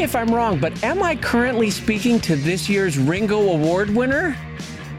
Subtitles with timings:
[0.00, 4.34] me if I'm wrong, but am I currently speaking to this year's Ringo Award winner?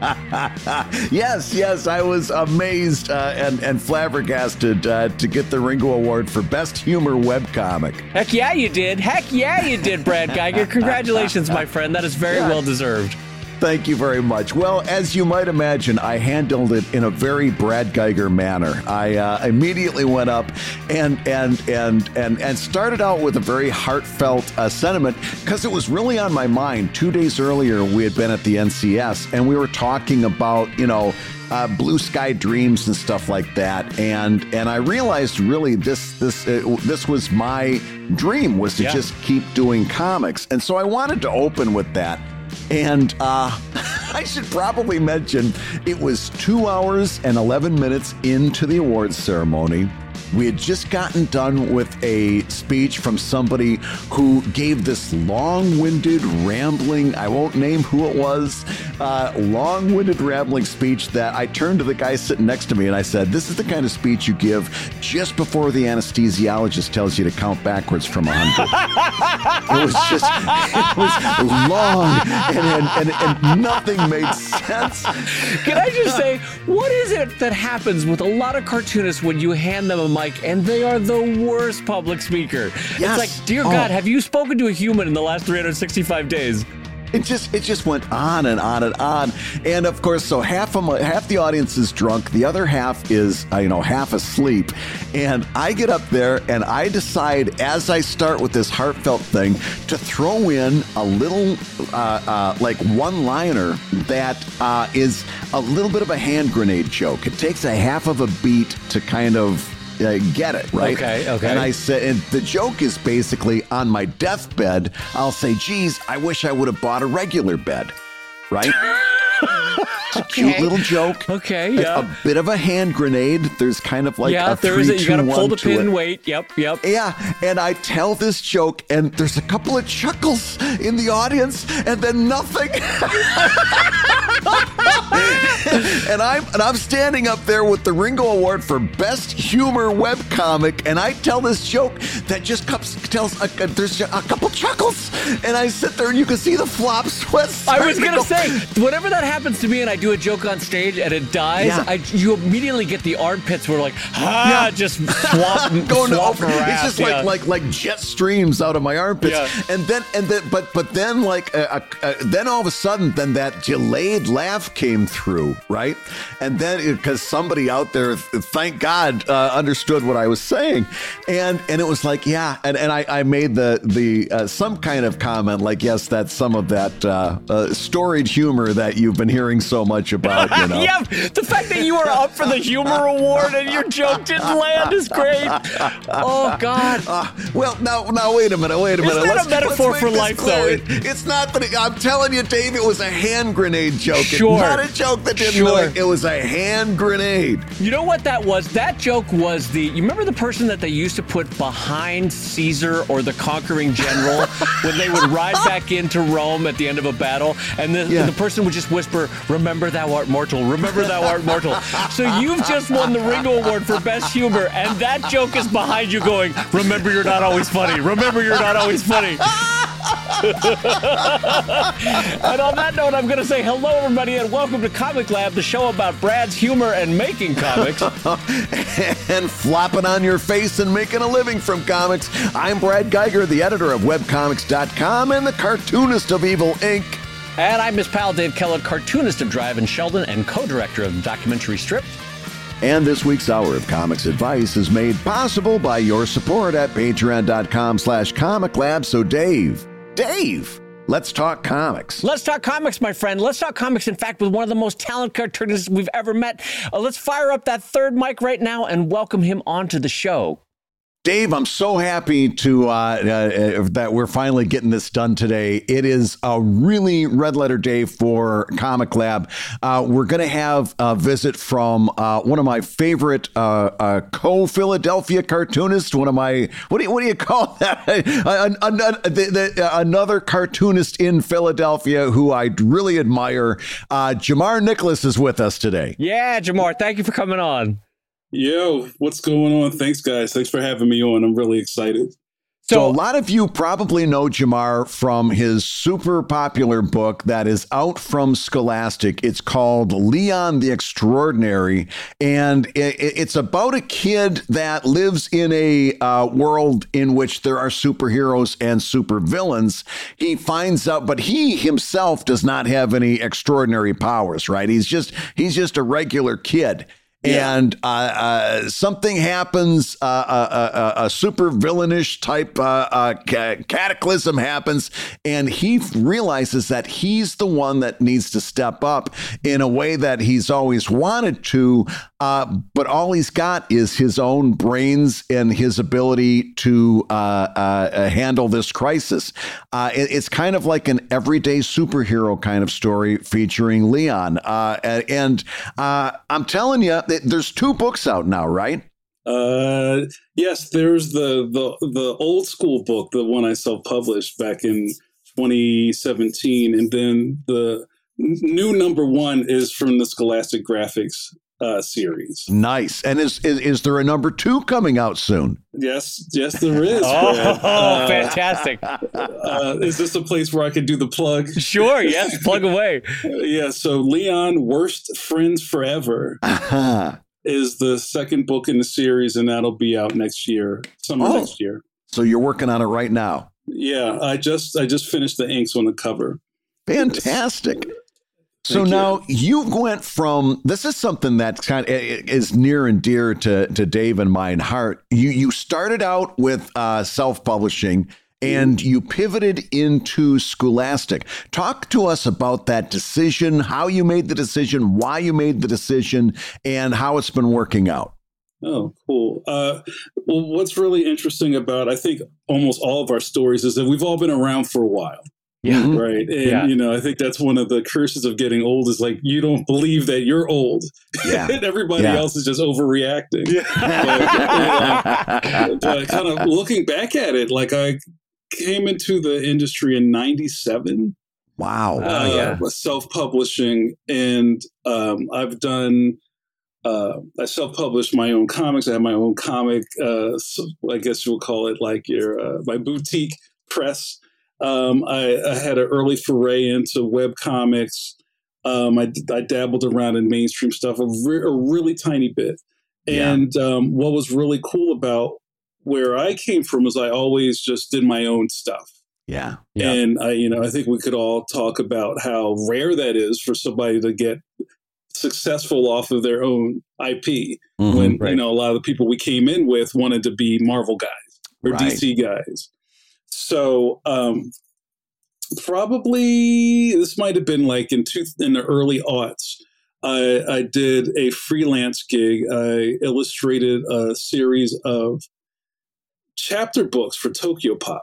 [1.10, 6.30] yes, yes, I was amazed uh, and, and flabbergasted uh, to get the Ringo Award
[6.30, 8.00] for Best Humor Webcomic.
[8.10, 9.00] Heck yeah, you did.
[9.00, 10.66] Heck yeah, you did, Brad Guigar.
[10.70, 11.94] Congratulations, my friend.
[11.94, 12.48] That is very yeah.
[12.48, 13.16] well deserved.
[13.62, 14.56] Thank you very much.
[14.56, 18.82] Well, as you might imagine, I handled it in a very Brad Guigar manner.
[18.88, 20.50] I uh, immediately went up
[20.90, 25.70] and and and and and started out with a very heartfelt uh, sentiment because it
[25.70, 26.92] was really on my mind.
[26.92, 30.88] Two days earlier, we had been at the NCS and we were talking about you
[30.88, 31.14] know
[31.52, 33.96] uh, blue sky dreams and stuff like that.
[33.96, 37.80] And and I realized really this this uh, this was my
[38.16, 38.92] dream was to yeah.
[38.92, 40.48] just keep doing comics.
[40.50, 42.18] And so I wanted to open with that.
[42.70, 43.58] And uh,
[44.14, 45.52] I should probably mention
[45.86, 49.88] it was two hours and 11 minutes into the awards ceremony
[50.34, 53.78] we had just gotten done with a speech from somebody
[54.10, 58.64] who gave this long winded, rambling, I won't name who it was,
[59.00, 62.86] uh, long winded, rambling speech that I turned to the guy sitting next to me
[62.86, 66.92] and I said, This is the kind of speech you give just before the anesthesiologist
[66.92, 69.80] tells you to count backwards from 100.
[69.80, 72.04] it was just, it was long
[72.56, 75.02] and, and, and, and nothing made sense.
[75.64, 79.38] Can I just say, what is it that happens with a lot of cartoonists when
[79.38, 82.72] you hand them a mic and they are the worst public speaker?
[82.98, 83.18] Yes.
[83.18, 83.94] It's like, dear God, oh.
[83.94, 86.64] have you spoken to a human in the last 365 days?
[87.12, 89.32] it just it just went on and on and on
[89.64, 93.10] and of course so half of my, half the audience is drunk the other half
[93.10, 94.72] is uh, you know half asleep
[95.14, 99.54] and i get up there and i decide as i start with this heartfelt thing
[99.86, 101.56] to throw in a little
[101.92, 103.72] uh, uh, like one liner
[104.06, 108.06] that uh, is a little bit of a hand grenade joke it takes a half
[108.06, 109.68] of a beat to kind of
[110.00, 110.94] uh, get it, right?
[110.96, 111.48] Okay, okay.
[111.48, 116.16] And I said, and the joke is basically on my deathbed, I'll say, geez, I
[116.16, 117.92] wish I would have bought a regular bed,
[118.50, 118.72] right?
[120.16, 120.28] okay.
[120.28, 121.28] cute little joke.
[121.28, 122.00] Okay, yeah.
[122.00, 123.42] A, a, bit of a hand grenade.
[123.58, 125.56] There's kind of like yeah, a there three, is a, you got to pull the
[125.56, 126.26] pin and wait.
[126.26, 126.80] Yep, yep.
[126.84, 131.66] Yeah, and I tell this joke, and there's a couple of chuckles in the audience,
[131.86, 132.70] and then nothing.
[136.08, 140.18] and I'm and I'm standing up there with the Ringo Award for Best Humor Web
[140.30, 145.10] Comic, and I tell this joke that just cups, tells a, there's a couple chuckles,
[145.44, 147.66] and I sit there and you can see the flop sweats.
[147.72, 148.22] I was gonna go.
[148.22, 151.32] say, whenever that happens to me, and I do a joke on stage and it
[151.32, 151.84] dies, yeah.
[151.86, 154.70] I, you immediately get the armpits where like ah, yeah.
[154.70, 154.96] just
[155.30, 156.46] swap, going swap over.
[156.46, 157.22] It's just yeah.
[157.22, 159.38] like like like jet streams out of my armpits,
[159.70, 162.70] and then and then but but then like uh, uh, uh, then all of a
[162.70, 164.41] sudden then that delayed laugh
[164.74, 165.96] came through, right?
[166.40, 170.86] And then because somebody out there, thank God, uh, understood what I was saying,
[171.28, 174.76] and and it was like yeah, and and I, I made the the uh, some
[174.76, 179.28] kind of comment like yes, that's some of that uh, storied humor that you've been
[179.28, 180.50] hearing so much about.
[180.50, 180.82] You know?
[180.82, 184.58] yeah, the fact that you were up for the humor award and your joke didn't
[184.58, 185.48] land is great.
[186.08, 187.02] Oh God.
[187.06, 189.16] Uh, well, now, now, wait a minute, wait a minute.
[189.16, 190.78] Isn't that let's, a metaphor for life, clear.
[190.78, 190.94] though?
[190.94, 191.74] It, it's not that.
[191.78, 194.31] I'm telling you, Dave, it was a hand grenade joke.
[194.36, 194.58] Sure.
[194.58, 195.92] Not a joke that didn't sure.
[195.94, 197.60] It was a hand grenade.
[197.80, 198.68] You know what that was?
[198.68, 199.82] That joke was the.
[199.82, 204.46] You remember the person that they used to put behind Caesar or the conquering general
[204.84, 208.06] when they would ride back into Rome at the end of a battle, and the,
[208.06, 208.26] yeah.
[208.26, 210.64] the person would just whisper, "Remember thou art mortal.
[210.64, 211.74] Remember thou art mortal."
[212.10, 216.12] So you've just won the Ringo Award for best humor, and that joke is behind
[216.12, 218.00] you, going, "Remember you're not always funny.
[218.00, 219.36] Remember you're not always funny."
[220.42, 220.52] and
[222.60, 225.88] on that note, I'm going to say hello, everybody, and welcome to ComicLab, the show
[225.88, 228.02] about Brad's humor and making comics.
[229.28, 232.30] and flopping on your face and making a living from comics.
[232.54, 237.04] I'm Brad Guigar, the editor of webcomics.com and the cartoonist of Evil Inc.
[237.58, 241.22] And I'm Miss Pal Dave Kellett, cartoonist of Drive and Sheldon and co-director of the
[241.22, 242.06] documentary Stripped.
[242.80, 247.98] And this week's Hour of Comics Advice is made possible by your support at patreon.com
[247.98, 249.04] slash comic lab.
[249.04, 252.24] So Dave, Dave, let's talk comics.
[252.24, 253.40] Let's talk comics, my friend.
[253.40, 256.60] Let's talk comics, in fact, with one of the most talented cartoonists we've ever met.
[256.92, 260.58] Uh, let's fire up that third mic right now and welcome him onto the show.
[261.24, 265.76] Dave, I'm so happy to uh, uh, that we're finally getting this done today.
[265.76, 269.48] It is a really red letter day for ComicLab.
[269.84, 274.20] Uh, we're going to have a visit from uh, one of my favorite uh, uh,
[274.32, 276.12] co-Philadelphia cartoonists.
[276.12, 278.08] One of my what do you, what do you call that?
[279.94, 283.76] another cartoonist in Philadelphia who I really admire.
[284.10, 286.16] Jamar Nicholas is with us today.
[286.18, 288.00] Yeah, Jamar, thank you for coming on.
[288.54, 289.90] Yo, what's going on?
[289.90, 290.52] Thanks, guys.
[290.52, 291.42] Thanks for having me on.
[291.42, 292.34] I'm really excited.
[292.82, 297.66] So, so, a lot of you probably know Jamar from his super popular book that
[297.66, 299.42] is out from Scholastic.
[299.42, 302.08] It's called Leon the Extraordinary,
[302.42, 307.78] and it, it's about a kid that lives in a uh, world in which there
[307.78, 310.04] are superheroes and supervillains.
[310.36, 314.68] He finds out, but he himself does not have any extraordinary powers.
[314.68, 314.90] Right?
[314.90, 317.06] He's just he's just a regular kid.
[317.44, 325.10] And uh, uh, something happens, uh, uh, uh a super villainish type uh, cataclysm happens,
[325.44, 329.30] and he realizes that he's the one that needs to step up
[329.64, 332.06] in a way that he's always wanted to.
[332.42, 337.32] Uh, but all he's got is his own brains and his ability to uh,
[337.76, 339.52] uh, handle this crisis.
[339.94, 344.58] It, it's kind of like an everyday superhero kind of story featuring Leon.
[344.58, 345.62] and
[345.96, 349.04] I'm telling you, there's two books out now, right?
[349.46, 350.22] Uh,
[350.56, 355.10] yes, there's the the the old school book, the one I self published back in
[355.56, 358.04] 2017, and then the
[358.36, 362.64] new number one is from the Scholastic Graphix uh, series.
[362.68, 363.22] Nice.
[363.22, 365.82] And is, is is there a number two coming out soon?
[365.92, 367.22] Yes, yes, there is.
[367.24, 369.00] oh, uh, fantastic!
[369.02, 371.68] Uh, is this a place where I could do the plug?
[371.82, 372.22] Sure.
[372.22, 373.22] Yes, plug away.
[373.44, 373.90] yeah.
[373.90, 376.58] So Leon, worst friends forever.
[376.62, 381.46] Uh-huh is the second book in the series, and that'll be out next year, summer
[381.46, 382.02] oh, next year.
[382.26, 383.70] So you're working on it right now.
[383.86, 386.60] Yeah, I just I just finished the inks on the cover.
[387.06, 388.08] Fantastic.
[388.84, 389.82] So now you.
[389.82, 394.38] went from this is something that kind of is near and dear to to Dave
[394.40, 395.24] and mine heart.
[395.30, 398.28] You you started out with uh, self publishing
[398.60, 401.46] and you pivoted into Scholastic.
[401.72, 405.88] Talk to us about that decision, how you made the decision, why you made the
[405.88, 408.34] decision, and how it's been working out.
[408.84, 409.62] Oh, cool.
[409.66, 410.00] Uh,
[410.46, 414.22] well, what's really interesting about I think almost all of our stories is that we've
[414.22, 415.42] all been around for a while.
[415.82, 416.02] Yeah.
[416.02, 416.16] Mm-hmm.
[416.16, 416.48] Right.
[416.48, 416.86] And, yeah.
[416.86, 419.60] you know, I think that's one of the curses of getting old is like you
[419.60, 421.02] don't believe that you're old.
[421.44, 421.66] Yeah.
[421.70, 422.36] and everybody yeah.
[422.36, 423.66] else is just overreacting.
[423.66, 423.82] Yeah.
[425.60, 428.20] but, uh, but kind of looking back at it, like I
[428.70, 431.34] came into the industry in 97.
[431.78, 432.20] Wow.
[432.20, 432.78] Uh, oh, yeah.
[432.88, 434.14] Self publishing.
[434.28, 436.38] And um, I've done,
[437.04, 439.08] uh, I self published my own comics.
[439.08, 442.82] I have my own comic, uh, so I guess you'll call it like your, uh,
[442.86, 443.56] my boutique
[443.90, 444.38] press.
[444.82, 448.36] Um, I, I, had an early foray into web comics.
[448.84, 452.80] Um, I, I, dabbled around in mainstream stuff a, re- a really tiny bit.
[453.28, 453.82] And yeah.
[453.82, 455.52] um, what was really cool about
[456.02, 459.08] where I came from was I always just did my own stuff.
[459.46, 459.76] Yeah.
[459.94, 460.12] yeah.
[460.12, 463.60] And I, you know, I think we could all talk about how rare that is
[463.60, 464.58] for somebody to get
[465.34, 468.50] successful off of their own IP mm-hmm, when, right.
[468.50, 471.16] you know, a lot of the people we came in with wanted to be Marvel
[471.16, 471.28] guys
[471.84, 472.12] or right.
[472.12, 472.90] DC guys.
[473.54, 474.72] So, um,
[475.84, 479.76] probably this might have been like in two, in the early aughts.
[480.22, 482.64] I, I did a freelance gig.
[482.72, 485.42] I illustrated a series of
[486.56, 488.20] chapter books for Tokyopop.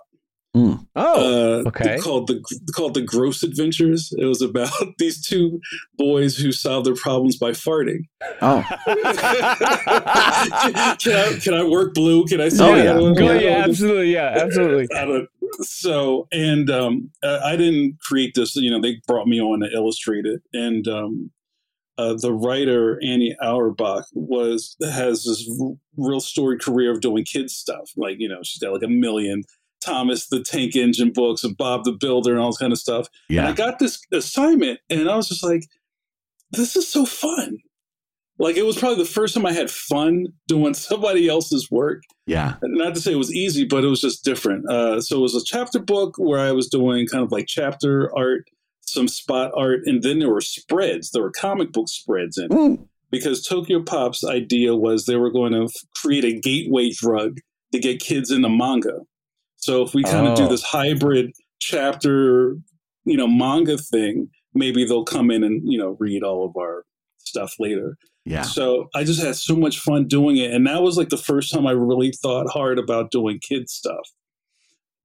[0.55, 0.87] Mm.
[0.95, 1.99] Oh, uh, okay.
[1.99, 2.43] Called the
[2.75, 4.11] called the Gross Adventures.
[4.17, 5.61] It was about these two
[5.95, 8.05] boys who solve their problems by farting.
[8.41, 8.65] Oh,
[10.97, 12.25] can, I, can I work blue?
[12.25, 12.63] Can I say?
[12.63, 14.87] Oh yeah, Go, yeah, absolutely, yeah, absolutely.
[15.61, 18.55] so, and um, I didn't create this.
[18.55, 21.29] You know, they brought me on to illustrate it, and um,
[21.99, 27.53] uh, the writer Annie Auerbach was has this r- real story career of doing kids
[27.53, 27.91] stuff.
[27.95, 29.43] Like you know, she's got like a million
[29.81, 33.07] Thomas the Tank Engine books and Bob the Builder and all this kind of stuff.
[33.29, 33.41] Yeah.
[33.41, 35.63] And I got this assignment, and I was just like,
[36.51, 37.57] "This is so fun!"
[38.37, 42.03] Like it was probably the first time I had fun doing somebody else's work.
[42.25, 42.55] Yeah.
[42.63, 44.69] Not to say it was easy, but it was just different.
[44.69, 48.15] Uh, so it was a chapter book where I was doing kind of like chapter
[48.17, 48.45] art
[48.89, 51.11] some spot art, and then there were spreads.
[51.11, 52.51] There were comic book spreads in it.
[52.51, 52.87] Mm.
[53.11, 57.39] Because Tokyopop's idea was they were going to create a gateway drug
[57.71, 58.99] to get kids into manga.
[59.59, 60.35] So if we kind of oh.
[60.35, 62.57] do this hybrid chapter,
[63.05, 66.85] you know, manga thing, maybe they'll come in and, you know, read all of our
[67.17, 67.97] stuff later.
[68.25, 68.43] Yeah.
[68.43, 70.51] So I just had so much fun doing it.
[70.51, 74.07] And that was like the first time I really thought hard about doing kids stuff.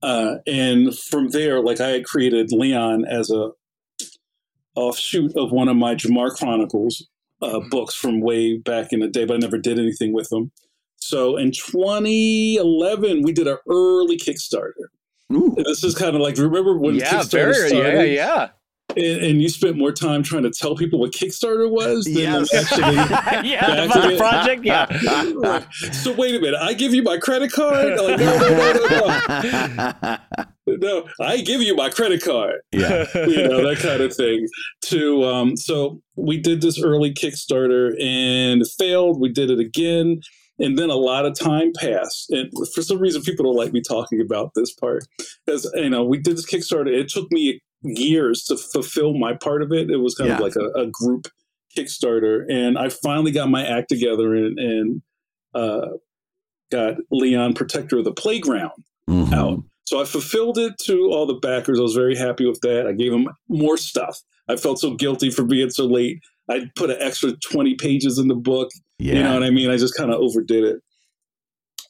[0.03, 3.51] Uh, and from there, like I had created Leon as a
[4.77, 7.09] offshoot of one of my Jamar Chronicles
[7.41, 7.69] uh, mm-hmm.
[7.71, 10.53] books from way back in the day, but I never did anything with them.
[11.05, 14.73] So in 2011, we did an early Kickstarter.
[15.29, 18.13] This is kind of like remember when yeah, Kickstarter very, started?
[18.13, 18.49] Yeah, yeah.
[18.91, 22.55] and, and, you spent more time trying to tell people what Kickstarter was than yes.
[22.55, 22.95] actually
[23.51, 24.65] yeah, the project.
[24.65, 25.65] Yeah.
[25.93, 27.99] so wait a minute, I give you my credit card?
[28.01, 28.73] Like, no, no,
[30.67, 30.77] no.
[30.77, 32.61] no, I give you my credit card.
[32.73, 34.49] Yeah, you know that kind of thing.
[34.87, 39.21] To um, so we did this early Kickstarter and failed.
[39.21, 40.21] We did it again.
[40.59, 42.31] And then a lot of time passed.
[42.31, 45.05] And for some reason, people don't like me talking about this part.
[45.45, 46.87] Because, you know, we did this Kickstarter.
[46.87, 49.91] It took me years to fulfill my part of it.
[49.91, 50.37] It was kind yeah.
[50.37, 51.29] of like a, a, group
[51.77, 55.03] Kickstarter, and I finally got my act together and, and
[55.55, 55.89] uh,
[56.71, 59.35] got Leon Protector of the Playground mm-hmm.
[59.35, 59.63] out.
[59.87, 61.79] So I fulfilled it to all the backers.
[61.79, 62.87] I was very happy with that.
[62.87, 64.19] I gave them more stuff.
[64.49, 66.21] I felt so guilty for being so late.
[66.49, 68.71] I put an extra 20 pages in the book.
[69.05, 69.17] Yeah.
[69.17, 69.71] You know what I mean?
[69.71, 70.81] I just kind of overdid it.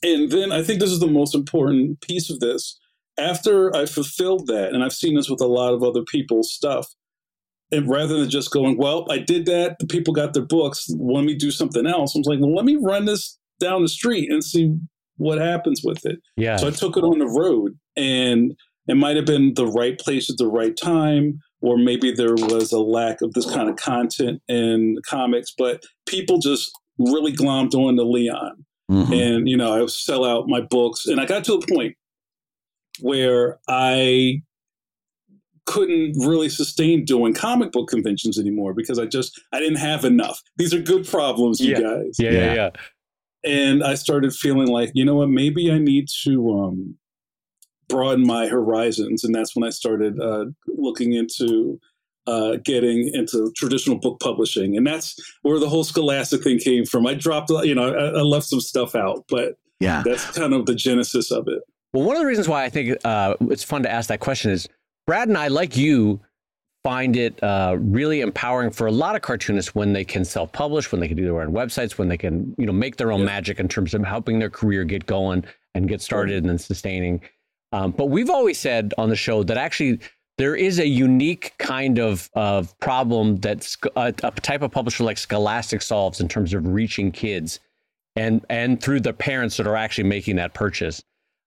[0.02, 2.76] And then I think this is the most important piece of this
[3.16, 6.88] after I fulfilled that, and I've seen this with a lot of other people's stuff,
[7.71, 11.25] and rather than just going, well, I did that, the people got their books, let
[11.25, 12.16] me do something else.
[12.16, 14.76] I was like, well, let me run this down the street and see
[15.16, 16.18] what happens with it.
[16.37, 16.56] Yeah.
[16.56, 18.54] So I took it on the road, and
[18.88, 22.73] it might have been the right place at the right time, or maybe there was
[22.73, 27.97] a lack of this kind of content in comics, but people just really glommed on
[27.97, 28.65] to Leon.
[28.91, 29.13] Mm-hmm.
[29.13, 31.07] And, you know, I would sell out my books.
[31.07, 31.97] And I got to a point
[33.01, 34.43] where I
[35.67, 40.43] couldn't really sustain doing comic book conventions anymore because I just I didn't have enough.
[40.57, 41.81] These are good problems, you yeah.
[41.81, 42.17] guys.
[42.19, 42.71] Yeah, yeah, yeah.
[43.45, 46.97] And I started feeling like, you know what, maybe I need to um,
[47.89, 51.79] broaden my horizons, and that's when I started uh, looking into
[52.26, 57.07] uh, getting into traditional book publishing, and that's where the whole Scholastic thing came from.
[57.07, 60.66] I dropped, you know, I, I left some stuff out, but yeah, that's kind of
[60.66, 61.62] the genesis of it.
[61.93, 64.50] Well, one of the reasons why I think uh, it's fun to ask that question
[64.50, 64.69] is
[65.07, 66.21] Brad and I, like you,
[66.83, 71.00] find it uh, really empowering for a lot of cartoonists when they can self-publish, when
[71.00, 73.26] they can do their own websites, when they can you know make their own yeah.
[73.26, 77.21] magic in terms of helping their career get going and get started and then sustaining.
[77.73, 79.99] Um, but we've always said on the show that actually
[80.37, 85.19] there is a unique kind of, of problem that a, a type of publisher like
[85.19, 87.61] Scholastic solves in terms of reaching kids
[88.17, 91.03] and and through the parents that are actually making that purchase.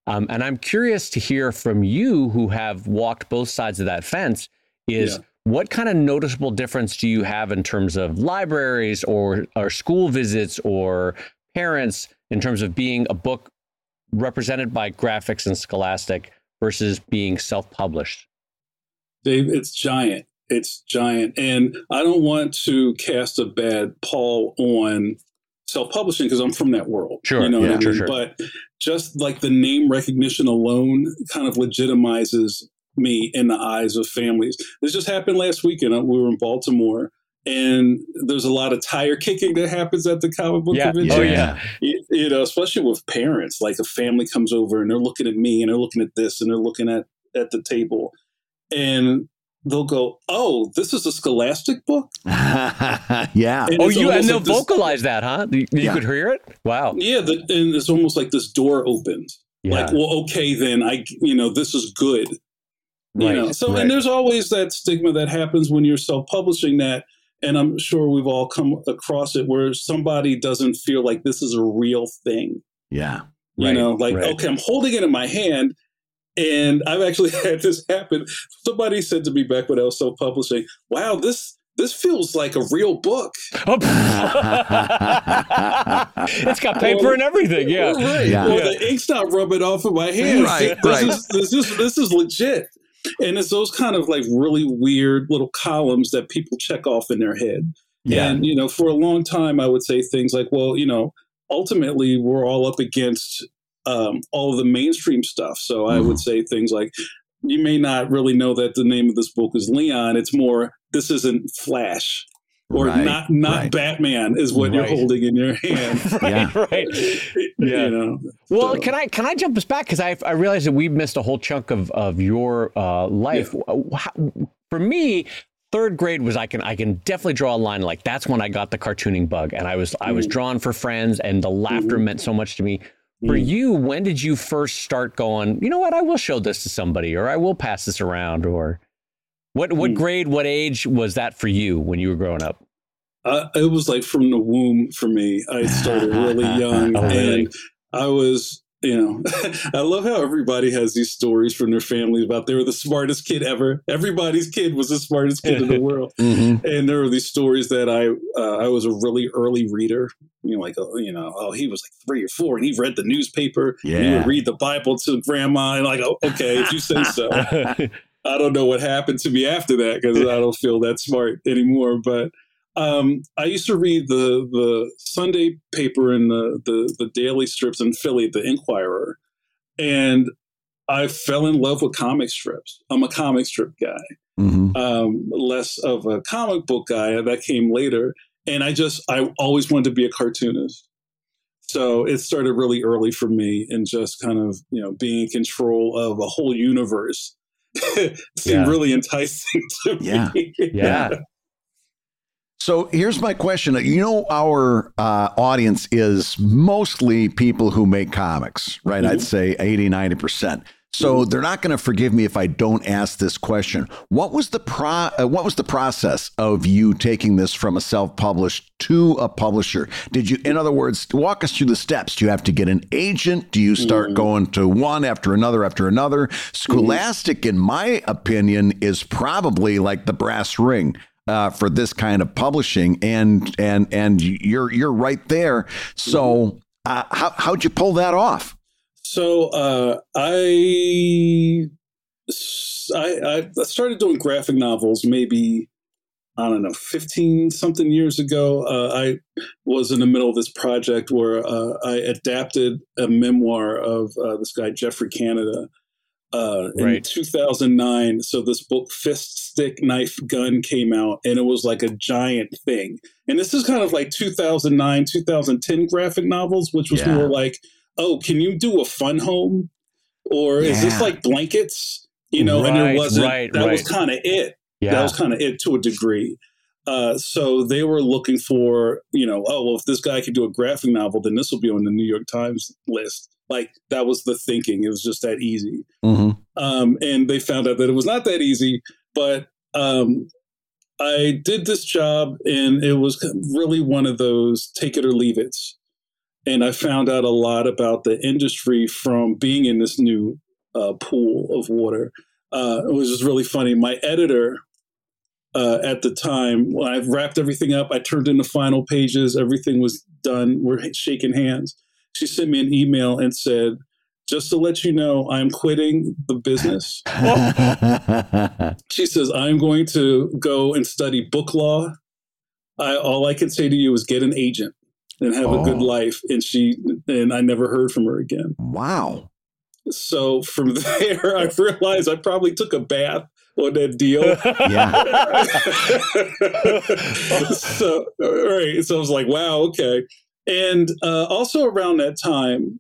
[0.06, 4.03] Um, and I'm curious to hear from you who have walked both sides of that
[4.03, 4.48] fence
[4.88, 5.24] is yeah.
[5.44, 10.08] what kind of noticeable difference do you have in terms of libraries or, or school
[10.08, 11.15] visits or
[11.56, 13.50] parents in terms of being a book
[14.13, 18.26] represented by Graphix and scholastic versus being self-published?
[19.27, 20.25] Dave, it's giant.
[20.50, 21.38] It's giant.
[21.38, 25.17] And I don't want to cast a bad pall on
[25.67, 27.19] self-publishing because I'm from that world.
[27.25, 27.41] Sure.
[27.41, 27.93] You know yeah, I mean?
[27.93, 28.07] sure.
[28.07, 28.39] But
[28.79, 32.63] just like the name recognition alone kind of legitimizes
[32.96, 34.55] me in the eyes of families.
[34.81, 35.93] This just happened last weekend.
[35.93, 37.12] Uh, we were in Baltimore
[37.46, 40.91] and there's a lot of tire kicking that happens at the comic book yeah.
[40.91, 41.19] convention.
[41.19, 43.60] Oh yeah, you, you, know, especially with parents.
[43.60, 46.39] Like a family comes over and they're looking at me and they're looking at this
[46.39, 47.05] and they're looking at
[47.36, 48.12] at the table,
[48.75, 49.29] and
[49.65, 53.67] they'll go, "Oh, this is a Scholastic book." yeah.
[53.67, 55.47] And oh, you and they'll like vocalize this, that, huh?
[55.51, 55.93] You, you yeah.
[55.93, 56.41] could hear it.
[56.63, 56.95] Wow.
[56.97, 59.41] Yeah, the, and it's almost like this door opens.
[59.63, 59.81] Yeah.
[59.81, 62.27] Like, well, okay, then I, you know, this is good.
[63.15, 63.81] You right, know, so right.
[63.81, 67.05] and there's always that stigma that happens when you're self-publishing that,
[67.41, 71.55] and I'm sure we've all come across it where somebody doesn't feel like this is
[71.55, 72.62] a real thing.
[72.91, 73.21] Yeah.
[73.55, 75.74] You right, know, like okay, I'm holding it in my hand
[76.38, 78.25] and I've actually had this happen.
[78.65, 82.56] Somebody said to me back when I was self publishing, wow, this this feels like
[82.56, 83.36] a real book.
[83.67, 83.74] Oh.
[86.25, 87.70] it's got paper and everything.
[87.70, 87.91] Yeah.
[87.91, 88.27] Right.
[88.27, 88.48] Yeah.
[88.48, 90.44] Well, the ink's not rubbing off of my hands.
[90.44, 90.75] Right.
[90.82, 91.08] This, right.
[91.08, 92.67] Is, this, is, this is legit.
[93.22, 97.20] And it's those kind of like really weird little columns that people check off in
[97.20, 97.72] their head.
[98.03, 98.27] Yeah.
[98.27, 101.13] And, you know, for a long time, I would say things like, well, you know,
[101.51, 103.48] ultimately we're all up against
[103.88, 105.58] um, all of the mainstream stuff.
[105.58, 105.91] So mm.
[105.91, 106.29] I would mm-hmm.
[106.29, 106.91] say things like,
[107.41, 110.17] you may not really know that the name of this book is Leon.
[110.17, 112.25] It's more, this isn't Flash
[112.70, 113.72] or right, not not right.
[113.72, 114.75] Batman is what right.
[114.75, 116.12] you're holding in your hand.
[116.22, 116.65] right, yeah.
[116.72, 116.88] right.
[117.58, 117.86] Yeah.
[117.86, 118.82] You know, well, so.
[118.82, 121.22] can I can I jump us back because I I realize that we missed a
[121.22, 123.56] whole chunk of of your uh, life.
[123.67, 124.01] Yeah.
[124.70, 125.27] For me,
[125.72, 128.50] third grade was I can I can definitely draw a line like that's when I
[128.50, 130.32] got the cartooning bug and I was I was mm.
[130.32, 132.06] drawn for friends and the laughter mm-hmm.
[132.06, 132.82] meant so much to me.
[133.25, 133.45] For mm.
[133.45, 136.69] you, when did you first start going, you know what, I will show this to
[136.69, 138.79] somebody or I will pass this around or
[139.53, 139.95] what what mm.
[139.95, 142.63] grade, what age was that for you when you were growing up?
[143.25, 145.43] Uh, it was like from the womb for me.
[145.50, 147.45] I started really young oh, really?
[147.45, 147.53] and
[147.91, 149.24] I was you know,
[149.74, 153.25] I love how everybody has these stories from their families about they were the smartest
[153.25, 153.84] kid ever.
[153.88, 156.65] Everybody's kid was the smartest kid in the world, mm-hmm.
[156.65, 160.10] and there are these stories that I uh, I was a really early reader.
[160.43, 162.75] You know, like oh, you know, oh, he was like three or four, and he
[162.77, 163.77] read the newspaper.
[163.84, 167.03] Yeah, he would read the Bible to grandma, and like, oh, okay, if you say
[167.03, 167.29] so.
[168.25, 171.39] I don't know what happened to me after that because I don't feel that smart
[171.48, 172.31] anymore, but
[172.77, 177.81] um, I used to read the the Sunday paper and the, the the daily strips
[177.81, 179.17] in Philly, the Inquirer,
[179.79, 180.29] and
[180.88, 182.79] I fell in love with comic strips.
[182.91, 183.98] I'm a comic strip guy,
[184.39, 184.77] mm-hmm.
[184.77, 187.19] um, less of a comic book guy.
[187.19, 188.13] That came later,
[188.46, 190.88] and I just I always wanted to be a cartoonist.
[191.62, 195.29] So it started really early for me, and just kind of you know being in
[195.29, 197.36] control of a whole universe
[197.75, 198.67] seemed yeah.
[198.67, 200.29] really enticing to yeah.
[200.36, 200.53] me.
[200.60, 201.10] Yeah.
[202.59, 203.75] So here's my question.
[203.75, 209.03] You know, our uh, audience is mostly people who make comics, right?
[209.03, 209.13] Mm-hmm.
[209.13, 210.63] I'd say 80, 90%.
[210.93, 211.29] So mm-hmm.
[211.29, 213.87] they're not going to forgive me if I don't ask this question.
[214.09, 217.81] What was the pro- uh, what was the process of you taking this from a
[217.81, 219.89] self-published to a publisher?
[220.11, 222.15] Did you in other words, walk us through the steps?
[222.15, 223.51] Do you have to get an agent?
[223.51, 224.15] Do you start mm-hmm.
[224.15, 226.27] going to one after another after another?
[226.27, 226.53] Mm-hmm.
[226.53, 230.95] Scholastic in my opinion is probably like the brass ring
[231.27, 235.65] uh, for this kind of publishing, and and and you're you're right there.
[235.96, 238.55] So uh, how how'd you pull that off?
[239.03, 241.69] So uh, I,
[242.96, 245.69] I I started doing graphic novels maybe
[246.38, 249.19] I don't know, 15 something years ago, uh, I
[249.65, 254.38] was in the middle of this project where uh, I adapted a memoir of uh,
[254.38, 255.67] this guy, Geoffrey Canada,
[256.34, 257.03] uh, in right.
[257.03, 258.22] 2009.
[258.22, 262.55] So this book, Fist, Stick, Knife, Gun, came out, and it was like a giant
[262.65, 263.00] thing.
[263.27, 267.15] And this is kind of like 2009, 2010 graphic novels, which was yeah.
[267.15, 267.57] more like,
[267.98, 269.69] oh, can you do a fun home,
[270.29, 270.72] or yeah.
[270.72, 272.07] is this like blankets?
[272.29, 273.25] You know, right, and it wasn't.
[273.25, 273.72] Right, that right.
[273.72, 274.55] was kind of it.
[274.81, 274.91] Yeah.
[274.91, 276.38] That was kind of it to a degree.
[276.86, 280.46] Uh, so they were looking for, you know, oh well, if this guy could do
[280.46, 283.29] a graphic novel, then this will be on the New York Times list.
[283.50, 284.83] Like that was the thinking.
[284.83, 285.86] It was just that easy.
[286.03, 286.31] Mm-hmm.
[286.62, 288.81] Um, and they found out that it was not that easy.
[289.16, 290.27] But um,
[291.00, 293.18] I did this job, and it was
[293.55, 295.55] really one of those take it or leave it.
[296.46, 300.40] And I found out a lot about the industry from being in this new
[300.75, 302.12] uh, pool of water.
[302.51, 303.75] Uh, it was just really funny.
[303.75, 304.57] My editor
[305.53, 309.36] uh, at the time, when I wrapped everything up, I turned in the final pages,
[309.36, 310.64] everything was done.
[310.64, 311.75] We're shaking hands
[312.13, 313.77] she sent me an email and said,
[314.27, 317.01] just to let you know, I'm quitting the business.
[318.91, 321.93] she says, I'm going to go and study book law.
[322.79, 324.75] I, all I can say to you is get an agent
[325.22, 325.61] and have oh.
[325.61, 325.85] a good oh.
[325.85, 326.20] life.
[326.29, 328.55] And she, and I never heard from her again.
[328.59, 329.31] Wow.
[329.89, 333.24] So from there, I realized I probably took a bath
[333.57, 334.24] on that deal.
[334.70, 335.43] Yeah.
[337.53, 338.83] so, all right.
[338.83, 340.03] So I was like, wow, okay.
[340.48, 342.79] And uh, also around that time,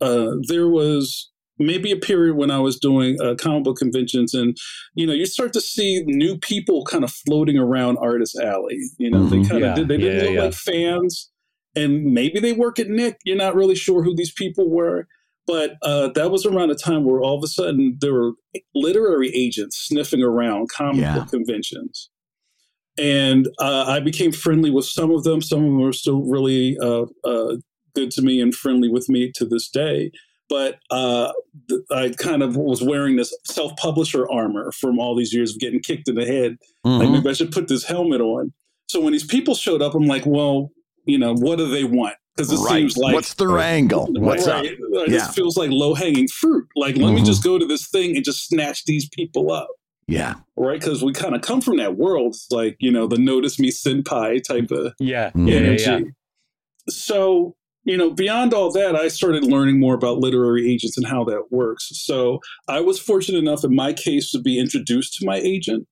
[0.00, 4.56] uh, there was maybe a period when I was doing uh, comic book conventions, and
[4.94, 8.80] you know, you start to see new people kind of floating around Artist Alley.
[8.98, 9.42] You know, mm-hmm.
[9.42, 9.74] they kind of yeah.
[9.74, 10.42] did, they didn't yeah, look yeah.
[10.42, 11.30] like fans,
[11.74, 13.18] and maybe they work at Nick.
[13.24, 15.06] You're not really sure who these people were.
[15.46, 18.32] But uh, that was around a time where all of a sudden there were
[18.72, 22.08] literary agents sniffing around comic book conventions
[23.00, 25.40] and uh, I became friendly with some of them.
[25.40, 27.56] Some of them are still really uh, uh,
[27.94, 30.12] good to me and friendly with me to this day.
[30.48, 31.32] But uh,
[31.68, 35.80] th- I kind of was wearing this self-publisher armor from all these years of getting
[35.80, 36.56] kicked in the head.
[36.84, 36.98] Mm-hmm.
[36.98, 38.52] Like maybe I should put this helmet on.
[38.88, 40.70] So when these people showed up, I'm like, well,
[41.04, 42.16] you know, what do they want?
[42.36, 42.80] Because it right.
[42.80, 44.08] seems like what's their angle?
[44.10, 44.64] What's right, up?
[44.64, 44.78] It
[45.10, 45.18] yeah.
[45.18, 46.66] just feels like low hanging fruit.
[46.74, 47.16] Like, let mm-hmm.
[47.16, 49.68] me just go to this thing and just snatch these people up.
[50.10, 50.34] Yeah.
[50.56, 50.80] Right.
[50.80, 52.34] Because we kind of come from that world.
[52.34, 55.30] It's like, you know, the notice me senpai type of yeah.
[55.34, 55.84] energy.
[55.84, 56.04] Yeah, yeah.
[56.88, 61.24] So, you know, beyond all that, I started learning more about literary agents and how
[61.24, 61.90] that works.
[61.92, 65.86] So I was fortunate enough in my case to be introduced to my agent.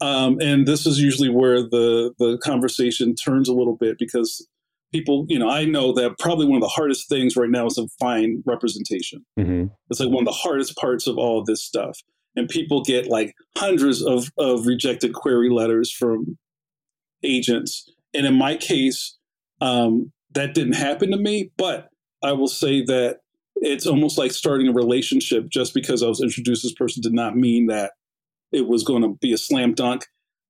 [0.00, 4.46] Um, and this is usually where the the conversation turns a little bit because
[4.92, 7.74] people, you know, I know that probably one of the hardest things right now is
[7.74, 9.24] to find representation.
[9.38, 9.66] Mm-hmm.
[9.90, 11.98] It's like one of the hardest parts of all of this stuff
[12.36, 16.38] and people get like hundreds of, of rejected query letters from
[17.24, 17.90] agents.
[18.14, 19.16] And in my case,
[19.60, 21.88] um, that didn't happen to me, but
[22.22, 23.20] I will say that
[23.56, 27.14] it's almost like starting a relationship just because I was introduced to this person did
[27.14, 27.92] not mean that
[28.52, 30.04] it was going to be a slam dunk.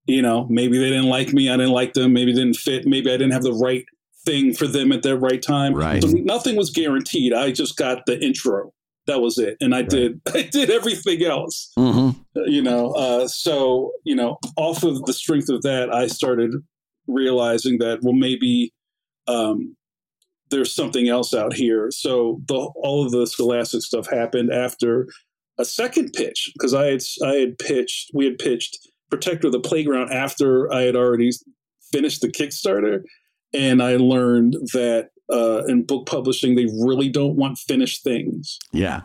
[0.06, 2.86] You know, maybe they didn't like me, I didn't like them, maybe it didn't fit,
[2.86, 3.84] maybe I didn't have the right
[4.24, 5.74] thing for them at the right time.
[5.74, 6.02] Right.
[6.02, 7.32] So nothing was guaranteed.
[7.32, 8.72] I just got the intro.
[9.06, 9.88] That was it, and I right.
[9.88, 11.72] did I did everything else.
[11.78, 12.20] Mm-hmm.
[12.46, 16.52] You know, uh, so you know, off of the strength of that, I started
[17.06, 18.72] realizing that well, maybe
[19.28, 19.76] um,
[20.50, 21.90] there's something else out here.
[21.90, 25.08] So the all of the Scholastic stuff happened after
[25.58, 28.78] a second pitch because I had I had pitched we had pitched
[29.10, 31.30] Protector of the Playground after I had already
[31.92, 33.02] finished the Kickstarter,
[33.52, 38.58] and I learned that uh, in book publishing they really don't want finished things.
[38.72, 39.02] Yeah.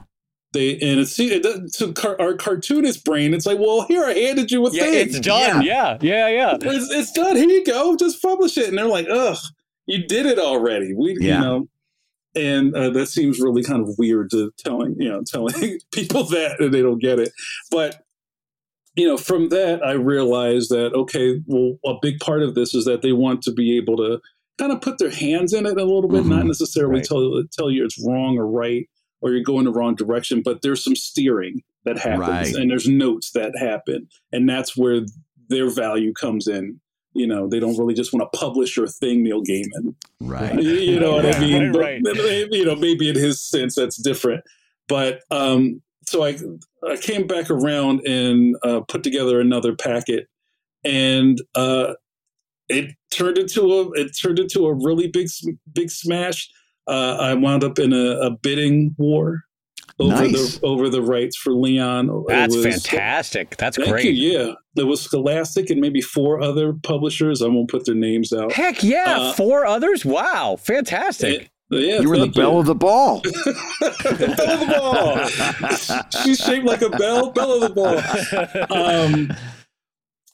[0.54, 1.44] They and it's it,
[1.76, 3.34] to car, our cartoonist brain.
[3.34, 4.94] It's like, well, here I handed you a yeah, thing.
[4.96, 5.62] It's done.
[5.62, 6.58] Yeah, yeah, yeah.
[6.62, 6.72] yeah.
[6.72, 7.38] It's, it's, done.
[7.38, 7.96] Here you go.
[7.96, 8.68] Just publish it.
[8.68, 9.38] And they're like, ugh,
[9.86, 10.94] you did it already.
[10.94, 11.36] We, yeah.
[11.36, 11.68] you know,
[12.36, 16.60] and uh, that seems really kind of weird to telling you know telling people that
[16.60, 17.32] and they don't get it.
[17.70, 18.04] But
[18.96, 22.86] you know, from that I realized that okay, well, a big part of this is
[22.86, 24.20] that they want to be able to
[24.62, 26.30] kind of put their hands in it a little bit, mm-hmm.
[26.30, 27.04] not necessarily right.
[27.04, 28.88] tell tell you it's wrong or right
[29.22, 32.56] or you're going the wrong direction, but there's some steering that happens right.
[32.56, 34.08] and there's notes that happen.
[34.32, 35.02] And that's where
[35.48, 36.80] their value comes in.
[37.14, 39.96] You know, they don't really just want to publish your thing, Neil Gaiman.
[40.22, 40.62] Right.
[40.62, 41.72] You know what yeah, I mean?
[41.74, 42.48] Right, but, right.
[42.52, 44.44] You know, maybe in his sense that's different.
[44.88, 46.38] But um, so I
[46.88, 50.28] I came back around and uh, put together another packet,
[50.84, 51.94] and uh,
[52.72, 55.28] it turned into a it turned into a really big
[55.74, 56.50] big smash
[56.88, 59.44] uh, I wound up in a, a bidding war
[60.00, 60.58] over nice.
[60.58, 62.26] the over the rights for Leon.
[62.28, 63.58] That's was, fantastic.
[63.58, 64.06] That's great.
[64.06, 67.42] You, yeah, there was Scholastic and maybe four other publishers.
[67.42, 68.52] I won't put their names out.
[68.52, 70.04] Heck yeah, uh, four others.
[70.04, 71.50] Wow, fantastic.
[71.70, 73.22] yeah, you were the bell of the ball.
[73.24, 76.24] the bell of the ball.
[76.24, 77.32] She's shaped like a bell.
[77.32, 78.02] Bell of the ball.
[78.72, 79.32] Um,